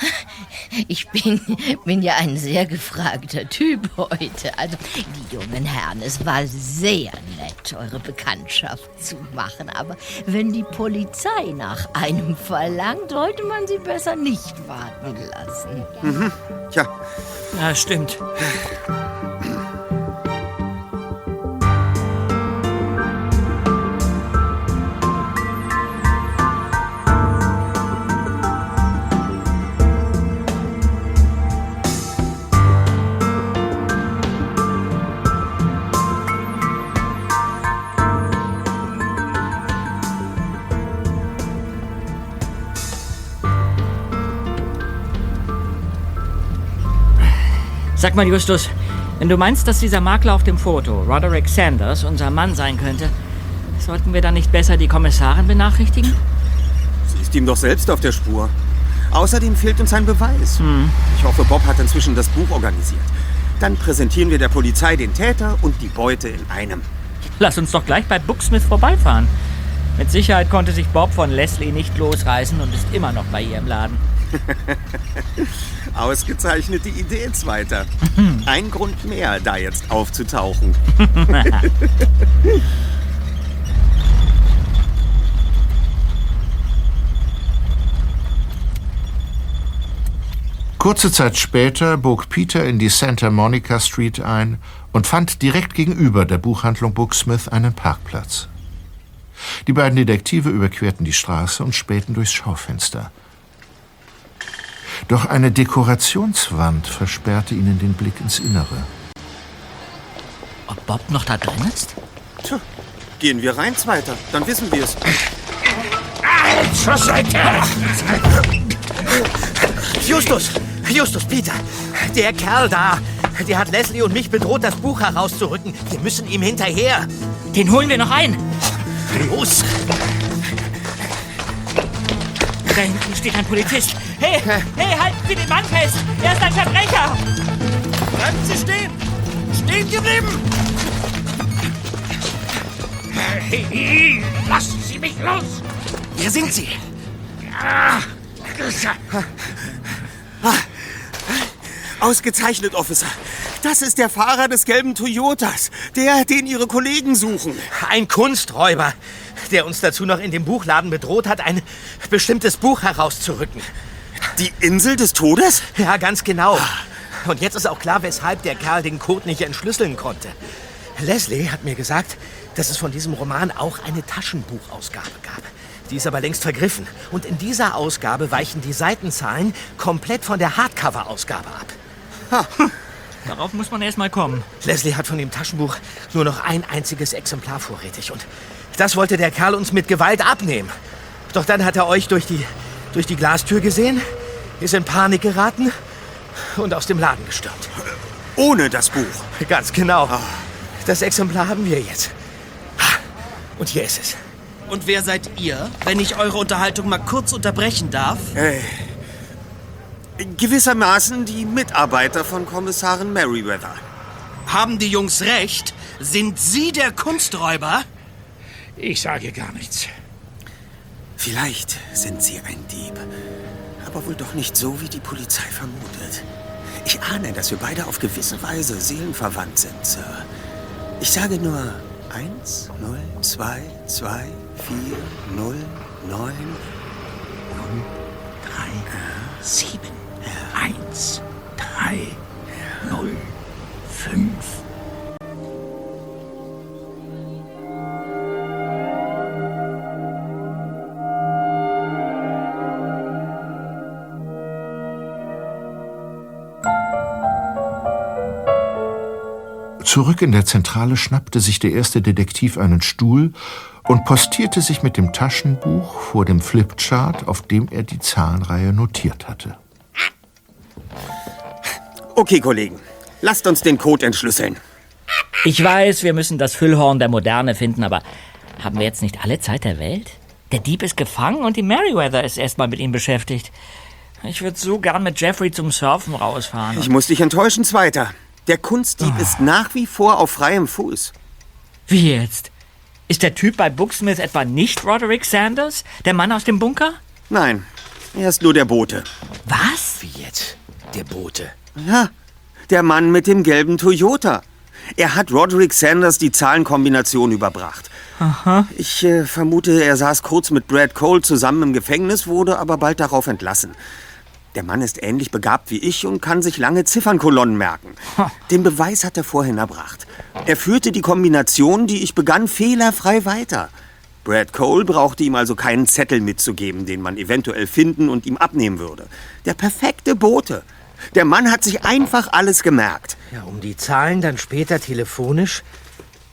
[0.88, 1.40] Ich bin,
[1.84, 4.58] bin ja ein sehr gefragter Typ heute.
[4.58, 9.70] Also, die jungen Herren, es war sehr nett, eure Bekanntschaft zu machen.
[9.70, 9.96] Aber
[10.26, 15.86] wenn die Polizei nach einem verlangt, sollte man sie besser nicht warten lassen.
[16.02, 16.32] Mhm.
[16.70, 16.88] Tja.
[17.60, 18.18] Ja, stimmt.
[48.04, 48.68] Sag mal, Justus,
[49.18, 53.08] wenn du meinst, dass dieser Makler auf dem Foto, Roderick Sanders, unser Mann sein könnte,
[53.78, 56.14] sollten wir dann nicht besser die Kommissarin benachrichtigen?
[57.06, 58.50] Sie ist ihm doch selbst auf der Spur.
[59.10, 60.60] Außerdem fehlt uns ein Beweis.
[61.16, 63.00] Ich hoffe, Bob hat inzwischen das Buch organisiert.
[63.58, 66.82] Dann präsentieren wir der Polizei den Täter und die Beute in einem.
[67.38, 69.26] Lass uns doch gleich bei Booksmith vorbeifahren.
[69.96, 73.56] Mit Sicherheit konnte sich Bob von Leslie nicht losreißen und ist immer noch bei ihr
[73.56, 73.96] im Laden.
[75.94, 77.86] Ausgezeichnete Idee, Zweiter.
[78.46, 80.74] Ein Grund mehr, da jetzt aufzutauchen.
[90.84, 94.58] Kurze Zeit später bog Peter in die Santa Monica Street ein
[94.92, 98.48] und fand direkt gegenüber der Buchhandlung Booksmith einen Parkplatz.
[99.66, 103.10] Die beiden Detektive überquerten die Straße und spähten durchs Schaufenster.
[105.08, 108.84] Doch eine Dekorationswand versperrte ihnen den Blick ins Innere.
[110.66, 111.94] Ob Bob noch da drin ist?
[112.42, 112.60] Tja,
[113.18, 114.14] gehen wir rein, Zweiter.
[114.32, 114.96] Dann wissen wir es.
[116.82, 117.38] Zur Seite!
[120.06, 120.50] Justus!
[120.88, 121.52] Justus, Peter!
[122.14, 122.98] Der Kerl da,
[123.46, 125.74] der hat Leslie und mich bedroht, das Buch herauszurücken.
[125.90, 127.06] Wir müssen ihm hinterher.
[127.54, 128.36] Den holen wir noch ein.
[129.28, 129.64] Los!
[132.74, 133.96] Da hinten steht ein Polizist.
[134.24, 134.40] Hey,
[134.76, 135.96] hey, halten Sie den Mann fest!
[136.22, 137.14] Er ist ein Verbrecher!
[138.16, 138.90] Bleiben Sie stehen!
[139.52, 140.40] Stehen geblieben!
[143.50, 145.62] Hey, lassen Sie mich los!
[146.16, 146.68] Wer sind Sie?
[147.52, 147.98] Ah,
[152.00, 153.06] Ausgezeichnet, Officer.
[153.60, 155.70] Das ist der Fahrer des gelben Toyotas.
[155.96, 157.58] Der, den Ihre Kollegen suchen.
[157.90, 158.94] Ein Kunsträuber,
[159.50, 161.60] der uns dazu noch in dem Buchladen bedroht hat, ein
[162.08, 163.60] bestimmtes Buch herauszurücken.
[164.38, 165.62] Die Insel des Todes?
[165.76, 166.58] Ja, ganz genau.
[167.26, 170.28] Und jetzt ist auch klar, weshalb der Kerl den Code nicht entschlüsseln konnte.
[171.00, 172.16] Leslie hat mir gesagt,
[172.56, 175.42] dass es von diesem Roman auch eine Taschenbuchausgabe gab.
[175.90, 176.88] Die ist aber längst vergriffen.
[177.12, 182.48] Und in dieser Ausgabe weichen die Seitenzahlen komplett von der Hardcover-Ausgabe ab.
[183.26, 184.42] Darauf muss man erst mal kommen.
[184.64, 185.76] Leslie hat von dem Taschenbuch
[186.12, 188.10] nur noch ein einziges Exemplar vorrätig.
[188.10, 188.26] Und
[188.76, 190.70] das wollte der Kerl uns mit Gewalt abnehmen.
[191.32, 192.44] Doch dann hat er euch durch die,
[192.92, 194.00] durch die Glastür gesehen,
[194.60, 195.72] ist in Panik geraten
[196.56, 197.68] und aus dem Laden gestürmt.
[198.36, 199.04] Ohne das Buch.
[199.48, 200.08] Ganz genau.
[200.86, 202.10] Das Exemplar haben wir jetzt.
[203.58, 204.16] Und hier ist es.
[204.68, 208.18] Und wer seid ihr, wenn ich eure Unterhaltung mal kurz unterbrechen darf?
[208.34, 208.60] Äh,
[210.36, 213.74] gewissermaßen die Mitarbeiter von Kommissarin Merriweather.
[214.46, 215.74] Haben die Jungs recht?
[216.00, 217.82] Sind Sie der Kunsträuber?
[218.76, 219.86] Ich sage gar nichts.
[221.16, 222.94] Vielleicht sind Sie ein Dieb.
[223.94, 226.24] Aber wohl doch nicht so, wie die Polizei vermutet.
[226.84, 230.24] Ich ahne, dass wir beide auf gewisse Weise seelenverwandt sind, Sir.
[231.00, 231.72] Ich sage nur
[232.12, 234.26] 1, 0, 2, 2,
[234.56, 235.54] 4, 0,
[236.08, 236.32] 9
[237.52, 237.84] und
[238.42, 239.78] 3, 7,
[240.90, 241.22] 1,
[241.56, 242.08] 3,
[242.90, 243.16] 0,
[243.88, 244.63] 5.
[259.94, 263.32] Zurück in der Zentrale schnappte sich der erste Detektiv einen Stuhl
[263.84, 269.28] und postierte sich mit dem Taschenbuch vor dem Flipchart, auf dem er die Zahlenreihe notiert
[269.28, 269.56] hatte.
[272.16, 272.80] Okay, Kollegen.
[273.20, 274.56] Lasst uns den Code entschlüsseln.
[275.44, 278.02] Ich weiß, wir müssen das Füllhorn der Moderne finden, aber
[278.64, 280.10] haben wir jetzt nicht alle Zeit der Welt?
[280.50, 283.52] Der Dieb ist gefangen und die Meriwether ist erstmal mit ihm beschäftigt.
[284.24, 286.80] Ich würde so gern mit Jeffrey zum Surfen rausfahren.
[286.80, 288.10] Ich muss dich enttäuschen, Zweiter.
[288.46, 291.12] Der Kunstdieb ist nach wie vor auf freiem Fuß.
[291.86, 292.50] Wie jetzt?
[293.08, 296.92] Ist der Typ bei Booksmith etwa nicht Roderick Sanders, der Mann aus dem Bunker?
[297.30, 297.64] Nein.
[298.14, 299.02] Er ist nur der Bote.
[299.46, 299.96] Was?
[300.00, 300.56] Wie jetzt?
[300.94, 301.50] Der Bote.
[301.86, 302.10] Ja,
[302.70, 304.42] der Mann mit dem gelben Toyota.
[304.96, 307.90] Er hat Roderick Sanders die Zahlenkombination überbracht.
[308.20, 308.66] Aha.
[308.76, 313.00] Ich äh, vermute, er saß kurz mit Brad Cole zusammen im Gefängnis, wurde aber bald
[313.00, 313.72] darauf entlassen.
[314.54, 317.94] Der Mann ist ähnlich begabt wie ich und kann sich lange Ziffernkolonnen merken.
[318.52, 320.06] Den Beweis hat er vorhin erbracht.
[320.46, 323.68] Er führte die Kombination, die ich begann, fehlerfrei weiter.
[324.22, 328.78] Brad Cole brauchte ihm also keinen Zettel mitzugeben, den man eventuell finden und ihm abnehmen
[328.78, 329.06] würde.
[329.44, 330.62] Der perfekte Bote.
[331.14, 333.16] Der Mann hat sich einfach alles gemerkt.
[333.32, 335.62] Ja, um die Zahlen dann später telefonisch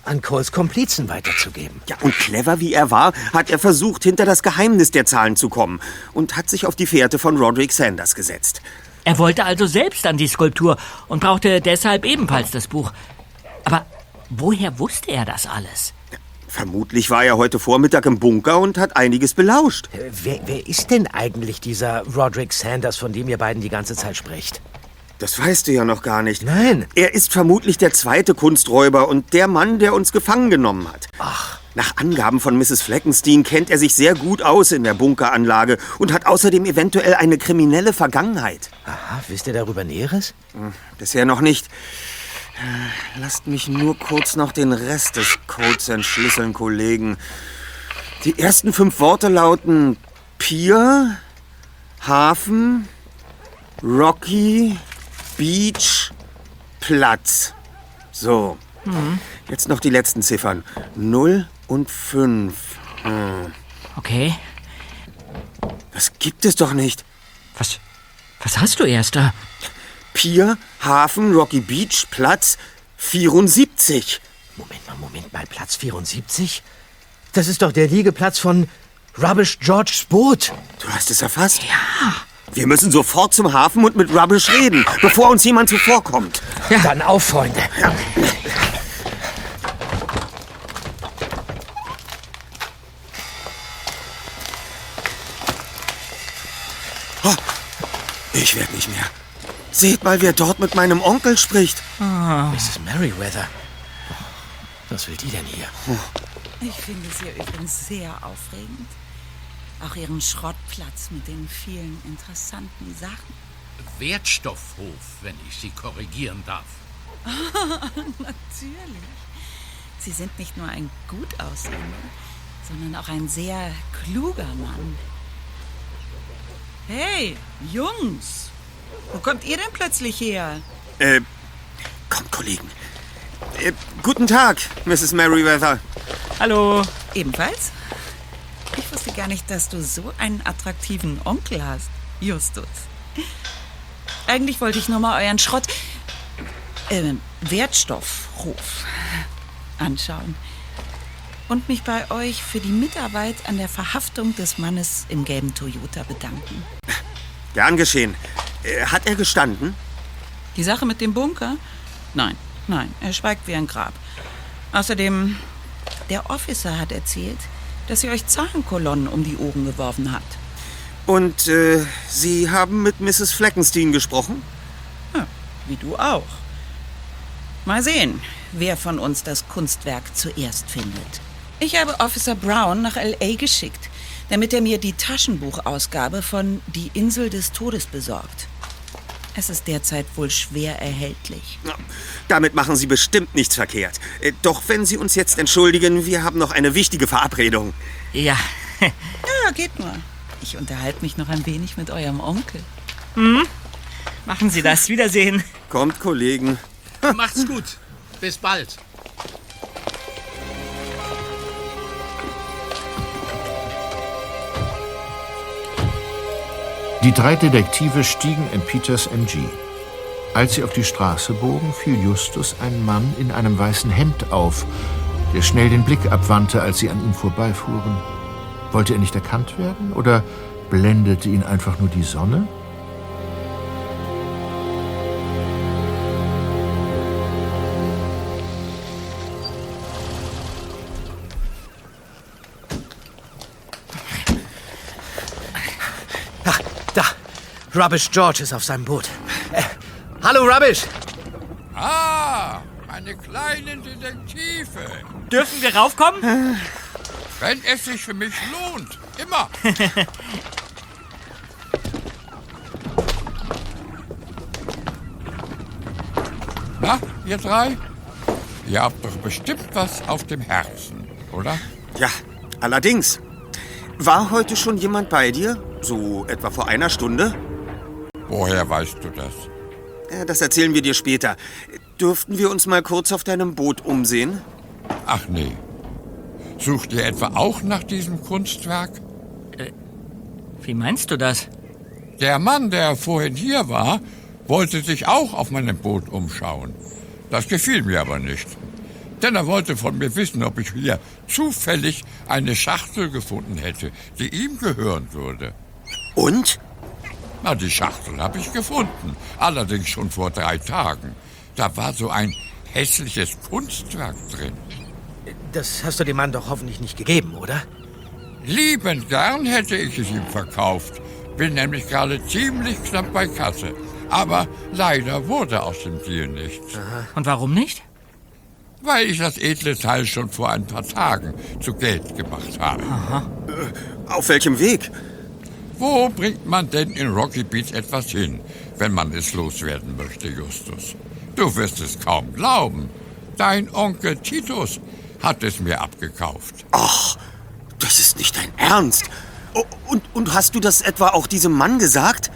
[0.06, 1.82] an Coles Komplizen weiterzugeben.
[1.88, 5.50] Ja, und clever wie er war, hat er versucht, hinter das Geheimnis der Zahlen zu
[5.50, 5.80] kommen
[6.14, 8.62] und hat sich auf die Fährte von Roderick Sanders gesetzt.
[9.04, 10.78] Er wollte also selbst an die Skulptur
[11.08, 12.92] und brauchte deshalb ebenfalls das Buch.
[13.64, 13.86] Aber
[14.30, 15.94] woher wusste er das alles?
[16.48, 19.88] Vermutlich war er heute Vormittag im Bunker und hat einiges belauscht.
[19.94, 23.96] Äh, Wer, wer ist denn eigentlich dieser Roderick Sanders, von dem ihr beiden die ganze
[23.96, 24.62] Zeit sprecht?
[25.22, 26.42] Das weißt du ja noch gar nicht.
[26.42, 26.88] Nein.
[26.96, 31.10] Er ist vermutlich der zweite Kunsträuber und der Mann, der uns gefangen genommen hat.
[31.20, 31.60] Ach.
[31.76, 32.82] Nach Angaben von Mrs.
[32.82, 37.38] Fleckenstein kennt er sich sehr gut aus in der Bunkeranlage und hat außerdem eventuell eine
[37.38, 38.72] kriminelle Vergangenheit.
[38.86, 40.34] Aha, wisst ihr darüber Näheres?
[40.54, 41.68] Hm, Bisher noch nicht.
[42.58, 47.18] Äh, Lasst mich nur kurz noch den Rest des Codes entschlüsseln, Kollegen.
[48.26, 49.98] Die ersten fünf Worte lauten
[50.40, 51.16] Pier,
[52.08, 52.88] Hafen,
[53.84, 54.78] Rocky,
[55.42, 56.12] Beach,
[56.82, 57.56] Platz.
[58.12, 58.60] So.
[58.84, 59.18] Hm.
[59.50, 60.64] Jetzt noch die letzten Ziffern.
[60.94, 62.54] 0 und 5.
[63.02, 63.52] Hm.
[63.96, 64.36] Okay.
[65.94, 67.04] Das gibt es doch nicht.
[67.58, 67.80] Was,
[68.44, 69.34] was hast du, Erster?
[70.14, 72.60] Pier, Hafen, Rocky Beach, Platz
[72.98, 74.22] 74.
[74.58, 76.62] Moment mal, Moment mal, Platz 74?
[77.34, 78.70] Das ist doch der Liegeplatz von
[79.18, 80.54] Rubbish George's Boot.
[80.78, 81.64] Du hast es erfasst?
[81.64, 82.28] Ja.
[82.54, 86.42] Wir müssen sofort zum Hafen und mit Rubbish reden, bevor uns jemand zuvorkommt.
[86.70, 86.80] Ja.
[86.80, 87.62] Dann auf, Freunde.
[97.24, 97.36] Oh,
[98.34, 99.06] ich werde nicht mehr.
[99.72, 101.82] Seht mal, wer dort mit meinem Onkel spricht.
[102.00, 102.80] Mrs.
[102.84, 103.48] Merriweather.
[104.90, 105.68] Was will die denn hier?
[106.60, 108.88] Ich finde es hier übrigens sehr aufregend.
[109.84, 113.34] Auch Ihren Schrottplatz mit den vielen interessanten Sachen.
[113.98, 116.66] Wertstoffhof, wenn ich Sie korrigieren darf.
[118.20, 118.78] Natürlich.
[120.00, 121.78] Sie sind nicht nur ein gut aussehender,
[122.68, 123.72] sondern auch ein sehr
[124.04, 124.98] kluger Mann.
[126.88, 127.38] Hey,
[127.72, 128.50] Jungs,
[129.14, 130.62] wo kommt ihr denn plötzlich her?
[131.00, 131.22] Äh,
[132.10, 132.70] kommt, Kollegen.
[133.60, 135.14] Äh, guten Tag, Mrs.
[135.14, 135.80] Merriweather.
[136.40, 136.82] Hallo.
[137.14, 137.72] Ebenfalls?
[139.12, 141.90] Wusste gar nicht, dass du so einen attraktiven Onkel hast,
[142.22, 142.64] Justus.
[144.26, 145.68] Eigentlich wollte ich nur mal euren Schrott,
[146.90, 148.86] äh, Wertstoffhof
[149.80, 150.34] anschauen
[151.50, 156.04] und mich bei euch für die Mitarbeit an der Verhaftung des Mannes im gelben Toyota
[156.04, 156.64] bedanken.
[157.54, 158.16] Gern geschehen.
[158.64, 159.76] Äh, hat er gestanden?
[160.56, 161.58] Die Sache mit dem Bunker?
[162.14, 162.38] Nein,
[162.68, 163.94] nein, er schweigt wie ein Grab.
[164.72, 165.36] Außerdem,
[166.10, 167.40] der Officer hat erzählt,
[167.88, 170.38] dass ihr euch Zahlenkolonnen um die Ohren geworfen habt.
[171.08, 173.34] Und äh, Sie haben mit Mrs.
[173.34, 174.42] Fleckenstein gesprochen?
[175.14, 175.28] Ja,
[175.68, 176.24] wie du auch.
[177.66, 178.22] Mal sehen,
[178.54, 181.22] wer von uns das Kunstwerk zuerst findet.
[181.60, 183.36] Ich habe Officer Brown nach L.A.
[183.36, 183.90] geschickt,
[184.30, 188.48] damit er mir die Taschenbuchausgabe von Die Insel des Todes besorgt.
[189.36, 191.60] Es ist derzeit wohl schwer erhältlich.
[192.28, 194.00] Damit machen Sie bestimmt nichts verkehrt.
[194.20, 197.74] Äh, doch wenn Sie uns jetzt entschuldigen, wir haben noch eine wichtige Verabredung.
[198.14, 198.38] Ja.
[198.82, 199.94] ja, geht nur.
[200.42, 202.62] Ich unterhalte mich noch ein wenig mit eurem Onkel.
[203.16, 203.46] Hm?
[204.26, 204.90] Machen Sie das.
[204.90, 205.44] Wiedersehen.
[205.70, 206.58] Kommt, Kollegen.
[207.16, 207.64] Macht's gut.
[208.20, 208.78] Bis bald.
[217.04, 219.40] Die drei Detektive stiegen in Peters MG.
[220.36, 224.68] Als sie auf die Straße bogen, fiel Justus ein Mann in einem weißen Hemd auf,
[225.34, 227.98] der schnell den Blick abwandte, als sie an ihm vorbeifuhren.
[228.72, 230.24] Wollte er nicht erkannt werden oder
[230.70, 232.48] blendete ihn einfach nur die Sonne?
[247.74, 249.06] Rubbish George ist auf seinem Boot.
[249.54, 249.64] Äh,
[250.22, 250.84] hallo, Rubbish!
[251.74, 255.02] Ah, meine kleinen Detektive!
[255.32, 256.22] Dürfen wir raufkommen?
[257.40, 259.50] Wenn es sich für mich lohnt, immer!
[266.82, 267.78] Na, ihr drei?
[268.68, 271.58] Ihr habt doch bestimmt was auf dem Herzen, oder?
[271.98, 272.10] Ja,
[272.60, 273.22] allerdings.
[273.98, 275.64] War heute schon jemand bei dir?
[275.82, 277.34] So etwa vor einer Stunde?
[278.32, 279.34] Woher weißt du das?
[280.10, 281.36] Äh, Das erzählen wir dir später.
[282.00, 284.42] Dürften wir uns mal kurz auf deinem Boot umsehen?
[285.06, 285.52] Ach nee.
[286.58, 288.92] Sucht ihr etwa auch nach diesem Kunstwerk?
[290.64, 291.48] Wie meinst du das?
[292.20, 294.00] Der Mann, der vorhin hier war,
[294.48, 296.74] wollte sich auch auf meinem Boot umschauen.
[297.32, 298.48] Das gefiel mir aber nicht.
[299.24, 304.30] Denn er wollte von mir wissen, ob ich hier zufällig eine Schachtel gefunden hätte, die
[304.30, 305.54] ihm gehören würde.
[306.16, 306.60] Und?
[307.44, 309.16] Na, die Schachtel habe ich gefunden.
[309.38, 311.16] Allerdings schon vor drei Tagen.
[311.56, 312.34] Da war so ein
[312.72, 314.54] hässliches Kunstwerk drin.
[315.52, 317.64] Das hast du dem Mann doch hoffentlich nicht gegeben, oder?
[318.46, 321.02] Liebend gern hätte ich es ihm verkauft.
[321.38, 323.74] Bin nämlich gerade ziemlich knapp bei Kasse.
[324.10, 326.78] Aber leider wurde aus dem Deal nichts.
[327.16, 327.82] Und warum nicht?
[328.82, 332.82] Weil ich das edle Teil schon vor ein paar Tagen zu Geld gemacht habe.
[333.48, 334.92] Äh, Auf welchem Weg?
[335.82, 338.40] Wo bringt man denn in Rocky Beach etwas hin,
[338.78, 340.96] wenn man es loswerden möchte, Justus?
[341.36, 342.88] Du wirst es kaum glauben.
[343.36, 344.80] Dein Onkel Titus
[345.24, 346.68] hat es mir abgekauft.
[346.72, 347.18] Ach,
[347.80, 349.06] das ist nicht dein Ernst.
[349.56, 352.30] Oh, und, und hast du das etwa auch diesem Mann gesagt?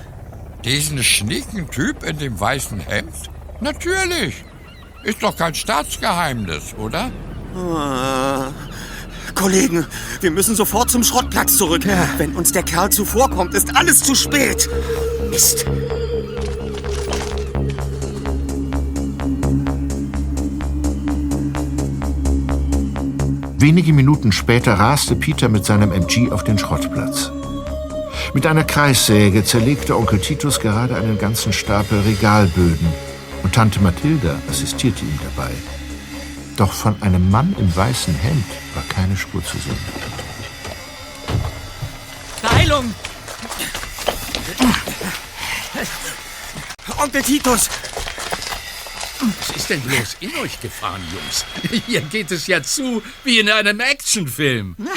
[0.63, 3.29] Diesen schnieken Typ in dem weißen Hemd?
[3.61, 4.43] Natürlich.
[5.03, 7.11] Ist doch kein Staatsgeheimnis, oder?
[7.55, 8.47] Ah.
[9.35, 9.85] Kollegen,
[10.21, 11.83] wir müssen sofort zum Schrottplatz zurück.
[12.17, 14.69] Wenn uns der Kerl zuvorkommt, ist alles zu spät.
[15.29, 15.65] Mist.
[23.57, 27.31] Wenige Minuten später raste Peter mit seinem MG auf den Schrottplatz.
[28.33, 32.87] Mit einer Kreissäge zerlegte Onkel Titus gerade einen ganzen Stapel Regalböden
[33.43, 35.51] und Tante Mathilda assistierte ihm dabei.
[36.55, 39.77] Doch von einem Mann im weißen Hemd war keine Spur zu sehen.
[42.41, 42.93] Beeilung!
[46.97, 47.69] Onkel Titus!
[49.19, 51.45] Was ist denn bloß in euch gefahren, Jungs?
[51.87, 54.75] Hier geht es ja zu wie in einem Actionfilm.
[54.77, 54.91] Na,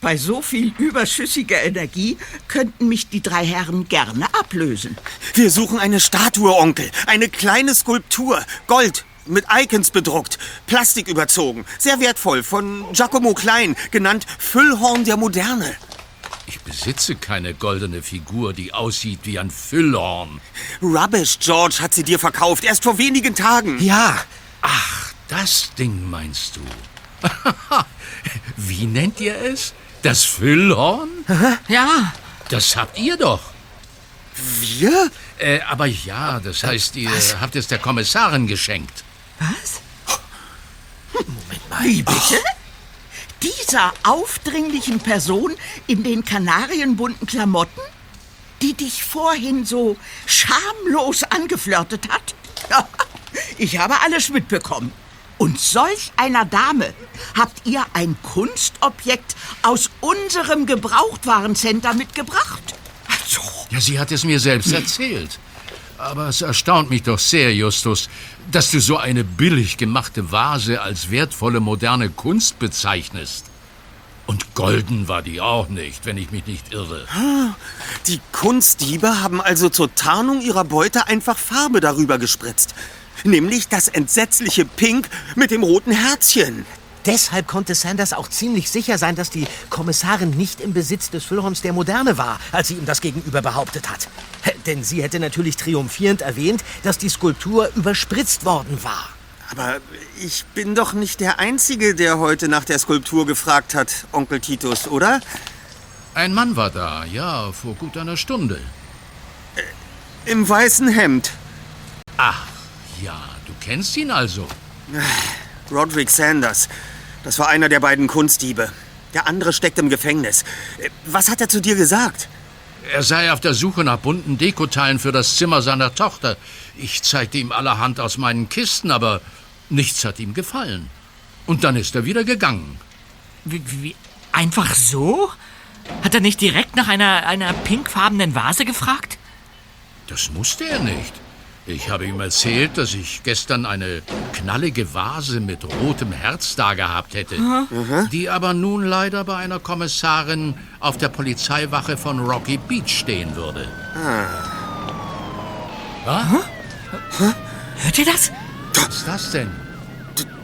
[0.00, 2.18] bei so viel überschüssiger Energie
[2.48, 4.96] könnten mich die drei Herren gerne ablösen.
[5.34, 6.90] Wir suchen eine Statue, Onkel.
[7.06, 8.44] Eine kleine Skulptur.
[8.66, 9.05] Gold.
[9.26, 10.38] Mit Icons bedruckt.
[10.66, 11.64] Plastik überzogen.
[11.78, 12.42] Sehr wertvoll.
[12.42, 13.76] Von Giacomo Klein.
[13.90, 15.74] Genannt Füllhorn der Moderne.
[16.46, 20.40] Ich besitze keine goldene Figur, die aussieht wie ein Füllhorn.
[20.80, 22.62] Rubbish, George hat sie dir verkauft.
[22.62, 23.80] Erst vor wenigen Tagen.
[23.82, 24.16] Ja.
[24.62, 26.60] Ach, das Ding meinst du?
[28.56, 29.74] wie nennt ihr es?
[30.02, 31.08] Das Füllhorn?
[31.68, 32.12] Ja.
[32.48, 33.40] Das habt ihr doch.
[34.60, 35.10] Wir?
[35.38, 37.10] Äh, aber ja, das heißt, ihr
[37.40, 39.04] habt es der Kommissarin geschenkt.
[39.38, 39.80] Was?
[41.26, 41.84] Moment mal.
[41.84, 42.38] Wie bitte?
[43.42, 45.54] Dieser aufdringlichen Person
[45.86, 47.80] in den kanarienbunten Klamotten,
[48.62, 52.34] die dich vorhin so schamlos angeflirtet hat?
[53.58, 54.92] Ich habe alles mitbekommen.
[55.38, 56.94] Und solch einer Dame
[57.36, 62.62] habt ihr ein Kunstobjekt aus unserem Gebrauchtwarencenter mitgebracht?
[63.10, 65.38] Also, Ja, sie hat es mir selbst erzählt.
[65.98, 68.08] Aber es erstaunt mich doch sehr, Justus,
[68.52, 73.46] dass du so eine billig gemachte Vase als wertvolle moderne Kunst bezeichnest.
[74.26, 77.06] Und golden war die auch nicht, wenn ich mich nicht irre.
[78.06, 82.74] Die Kunstdiebe haben also zur Tarnung ihrer Beute einfach Farbe darüber gespritzt.
[83.24, 86.66] Nämlich das entsetzliche Pink mit dem roten Herzchen.
[87.06, 91.62] Deshalb konnte Sanders auch ziemlich sicher sein, dass die Kommissarin nicht im Besitz des Füllhorns
[91.62, 94.08] der Moderne war, als sie ihm das gegenüber behauptet hat.
[94.66, 99.08] Denn sie hätte natürlich triumphierend erwähnt, dass die Skulptur überspritzt worden war.
[99.50, 99.76] Aber
[100.20, 104.88] ich bin doch nicht der Einzige, der heute nach der Skulptur gefragt hat, Onkel Titus,
[104.88, 105.20] oder?
[106.14, 108.60] Ein Mann war da, ja, vor gut einer Stunde.
[110.24, 111.30] Im weißen Hemd.
[112.16, 112.46] Ach,
[113.00, 114.48] ja, du kennst ihn also.
[115.70, 116.68] Roderick Sanders.
[117.26, 118.70] Das war einer der beiden Kunstdiebe.
[119.12, 120.44] Der andere steckt im Gefängnis.
[121.06, 122.28] Was hat er zu dir gesagt?
[122.92, 126.36] Er sei auf der Suche nach bunten Dekoteilen für das Zimmer seiner Tochter.
[126.76, 129.20] Ich zeigte ihm allerhand aus meinen Kisten, aber
[129.70, 130.88] nichts hat ihm gefallen.
[131.46, 132.78] Und dann ist er wieder gegangen.
[133.44, 133.96] Wie, wie,
[134.30, 135.28] einfach so?
[136.04, 139.18] Hat er nicht direkt nach einer, einer pinkfarbenen Vase gefragt?
[140.06, 141.12] Das musste er nicht.
[141.68, 144.00] Ich habe ihm erzählt, dass ich gestern eine
[144.32, 148.08] knallige Vase mit rotem Herz da gehabt hätte, Mhm.
[148.12, 153.66] die aber nun leider bei einer Kommissarin auf der Polizeiwache von Rocky Beach stehen würde.
[153.96, 154.26] Ah.
[156.04, 157.34] Was?
[157.82, 158.30] Hört ihr das?
[158.74, 159.50] Was ist das denn?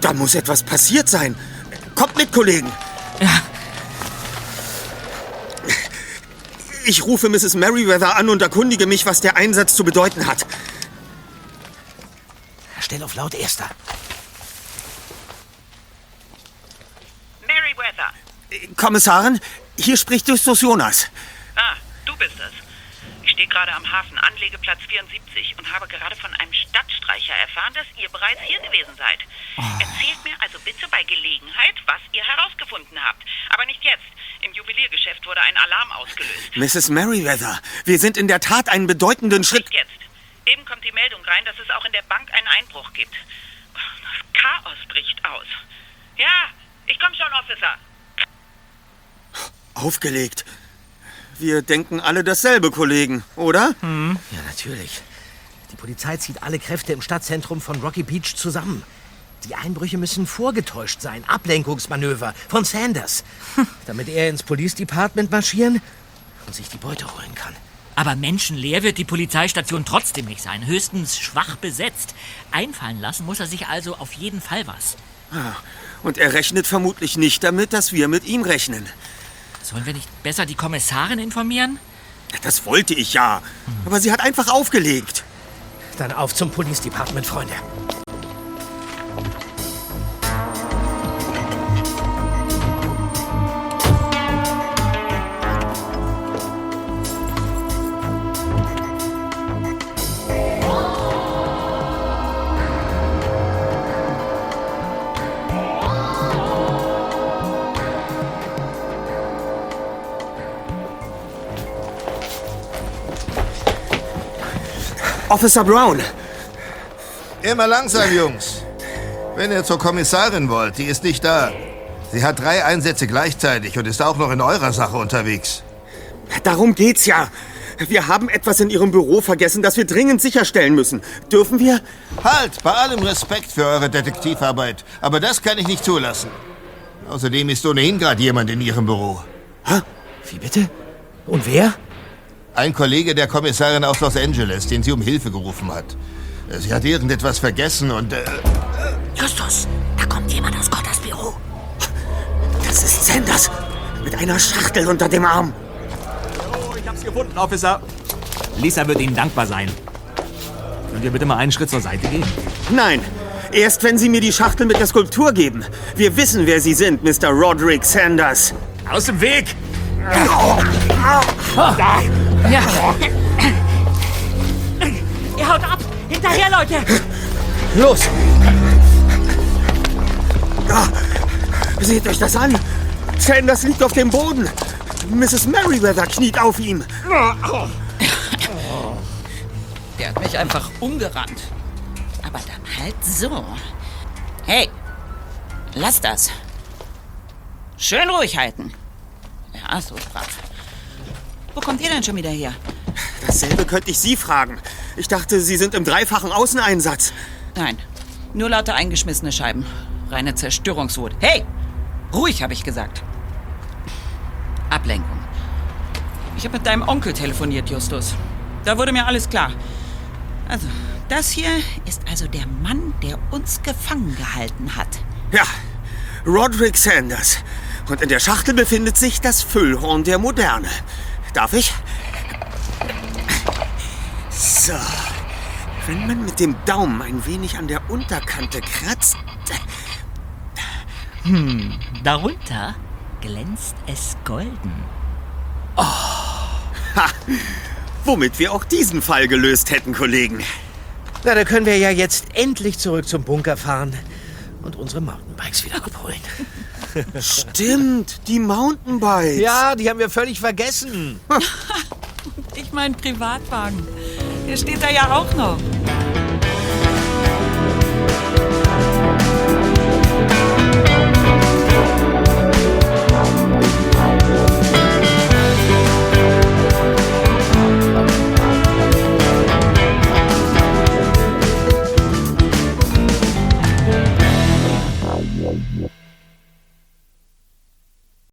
[0.01, 1.37] Da muss etwas passiert sein.
[1.95, 2.71] Kommt mit, Kollegen.
[6.85, 7.55] Ich rufe Mrs.
[7.55, 10.45] Merriweather an und erkundige mich, was der Einsatz zu bedeuten hat.
[12.93, 13.71] Stell auf laut, Erster.
[17.47, 18.13] Merriweather.
[18.77, 19.41] Kommissarin,
[19.79, 21.09] hier spricht Justus Jonas.
[21.57, 22.53] Ah, du bist es.
[23.23, 27.87] Ich stehe gerade am Hafen Anlegeplatz 74 und habe gerade von einem Stadtstreicher erfahren, dass
[27.97, 29.21] ihr bereits hier gewesen seid.
[29.57, 33.23] Erzählt mir also bitte bei Gelegenheit, was ihr herausgefunden habt.
[33.49, 34.05] Aber nicht jetzt.
[34.43, 36.57] Im Juweliergeschäft wurde ein Alarm ausgelöst.
[36.57, 36.91] Mrs.
[36.91, 39.71] Merriweather, wir sind in der Tat einen bedeutenden Schritt.
[39.71, 40.02] Nicht jetzt.
[40.47, 43.15] Eben kommt die Meldung rein, dass es auch in der Bank einen Einbruch gibt.
[43.75, 45.47] Das Chaos bricht aus.
[46.17, 46.51] Ja,
[46.87, 47.77] ich komme schon, Officer.
[49.75, 50.45] Aufgelegt.
[51.39, 53.75] Wir denken alle dasselbe, Kollegen, oder?
[53.83, 55.01] Ja, natürlich.
[55.71, 58.85] Die Polizei zieht alle Kräfte im Stadtzentrum von Rocky Beach zusammen.
[59.45, 61.25] Die Einbrüche müssen vorgetäuscht sein.
[61.27, 63.25] Ablenkungsmanöver von Sanders.
[63.87, 65.81] Damit er ins Police Department marschieren
[66.47, 67.57] und sich die Beute holen kann.
[67.95, 70.67] Aber menschenleer wird die Polizeistation trotzdem nicht sein.
[70.67, 72.15] Höchstens schwach besetzt.
[72.51, 74.97] Einfallen lassen muss er sich also auf jeden Fall was.
[75.31, 75.57] Ah,
[76.03, 78.87] Und er rechnet vermutlich nicht damit, dass wir mit ihm rechnen.
[79.63, 81.79] Sollen wir nicht besser die Kommissarin informieren?
[82.43, 83.43] Das wollte ich ja.
[83.85, 85.25] Aber sie hat einfach aufgelegt.
[85.99, 87.53] Dann auf zum Police Department, Freunde.
[115.43, 115.99] Officer Brown.
[117.43, 118.63] Immer langsam, Jungs.
[119.35, 121.51] Wenn ihr zur Kommissarin wollt, die ist nicht da.
[122.13, 125.65] Sie hat drei Einsätze gleichzeitig und ist auch noch in eurer Sache unterwegs.
[126.45, 127.27] Darum geht's ja.
[127.89, 131.03] Wir haben etwas in Ihrem Büro vergessen, das wir dringend sicherstellen müssen.
[131.33, 131.81] Dürfen wir?
[132.23, 134.85] Halt, bei allem Respekt für eure Detektivarbeit.
[135.01, 136.31] Aber das kann ich nicht zulassen.
[137.11, 139.21] Außerdem ist ohnehin gerade jemand in Ihrem Büro.
[139.65, 139.81] Hä?
[140.31, 140.71] Wie bitte?
[141.27, 141.75] Und wer?
[142.55, 145.97] Ein Kollege der Kommissarin aus Los Angeles, den sie um Hilfe gerufen hat.
[146.51, 148.13] Sie hat irgendetwas vergessen und...
[148.13, 148.19] Äh,
[149.15, 151.33] Justus, da kommt jemand aus Gottes Büro.
[152.63, 153.51] Das ist Sanders
[154.05, 155.55] mit einer Schachtel unter dem Arm.
[156.53, 157.81] Oh, ich hab's gefunden, Officer.
[158.59, 159.71] Lisa wird Ihnen dankbar sein.
[160.93, 162.25] Könnt ihr bitte mal einen Schritt zur Seite gehen?
[162.69, 163.01] Nein,
[163.51, 165.65] erst wenn Sie mir die Schachtel mit der Skulptur geben.
[165.97, 167.31] Wir wissen, wer Sie sind, Mr.
[167.31, 168.53] Roderick Sanders.
[168.91, 169.57] Aus dem Weg!
[171.57, 172.03] Da.
[172.51, 172.61] Ja.
[175.37, 175.79] Ihr haut ab!
[176.09, 176.85] Hinterher, Leute!
[177.75, 178.01] Los!
[180.71, 180.89] Ah,
[181.81, 182.59] seht euch das an!
[183.19, 184.49] Sanders liegt auf dem Boden.
[185.11, 185.47] Mrs.
[185.47, 186.85] Merriweather kniet auf ihm.
[189.99, 191.41] Der hat mich einfach umgerannt.
[192.23, 193.45] Aber dann halt so.
[194.45, 194.69] Hey,
[195.75, 196.31] lass das.
[197.77, 198.73] Schön ruhig halten.
[199.55, 200.29] Ja, so brav.
[201.55, 202.55] Wo kommt ihr denn schon wieder her?
[203.27, 204.59] Dasselbe könnte ich Sie fragen.
[204.97, 207.13] Ich dachte, Sie sind im dreifachen Außeneinsatz.
[207.57, 207.79] Nein,
[208.35, 209.67] nur lauter eingeschmissene Scheiben.
[210.11, 211.13] Reine Zerstörungswut.
[211.21, 211.45] Hey,
[212.13, 213.03] ruhig, habe ich gesagt.
[214.71, 215.19] Ablenkung.
[216.37, 218.15] Ich habe mit deinem Onkel telefoniert, Justus.
[218.65, 219.53] Da wurde mir alles klar.
[220.49, 220.67] Also,
[221.09, 221.51] das hier
[221.87, 224.89] ist also der Mann, der uns gefangen gehalten hat.
[225.31, 225.45] Ja,
[226.27, 227.39] Roderick Sanders.
[227.89, 230.69] Und in der Schachtel befindet sich das Füllhorn der Moderne.
[231.33, 231.73] Darf ich?
[234.31, 234.75] So.
[235.87, 239.17] Wenn man mit dem Daumen ein wenig an der Unterkante kratzt.
[241.25, 242.75] Hm, darunter
[243.21, 244.73] glänzt es golden.
[245.77, 247.07] Ha,
[248.05, 250.43] womit wir auch diesen Fall gelöst hätten, Kollegen.
[251.25, 253.97] Na, da können wir ja jetzt endlich zurück zum Bunker fahren
[254.63, 256.21] und unsere Mountainbikes wieder abholen.
[257.21, 259.41] Stimmt, die Mountainbikes.
[259.41, 261.21] Ja, die haben wir völlig vergessen.
[261.29, 261.45] Und
[262.55, 263.87] ich mein Privatwagen.
[264.47, 265.59] Der steht da ja auch noch.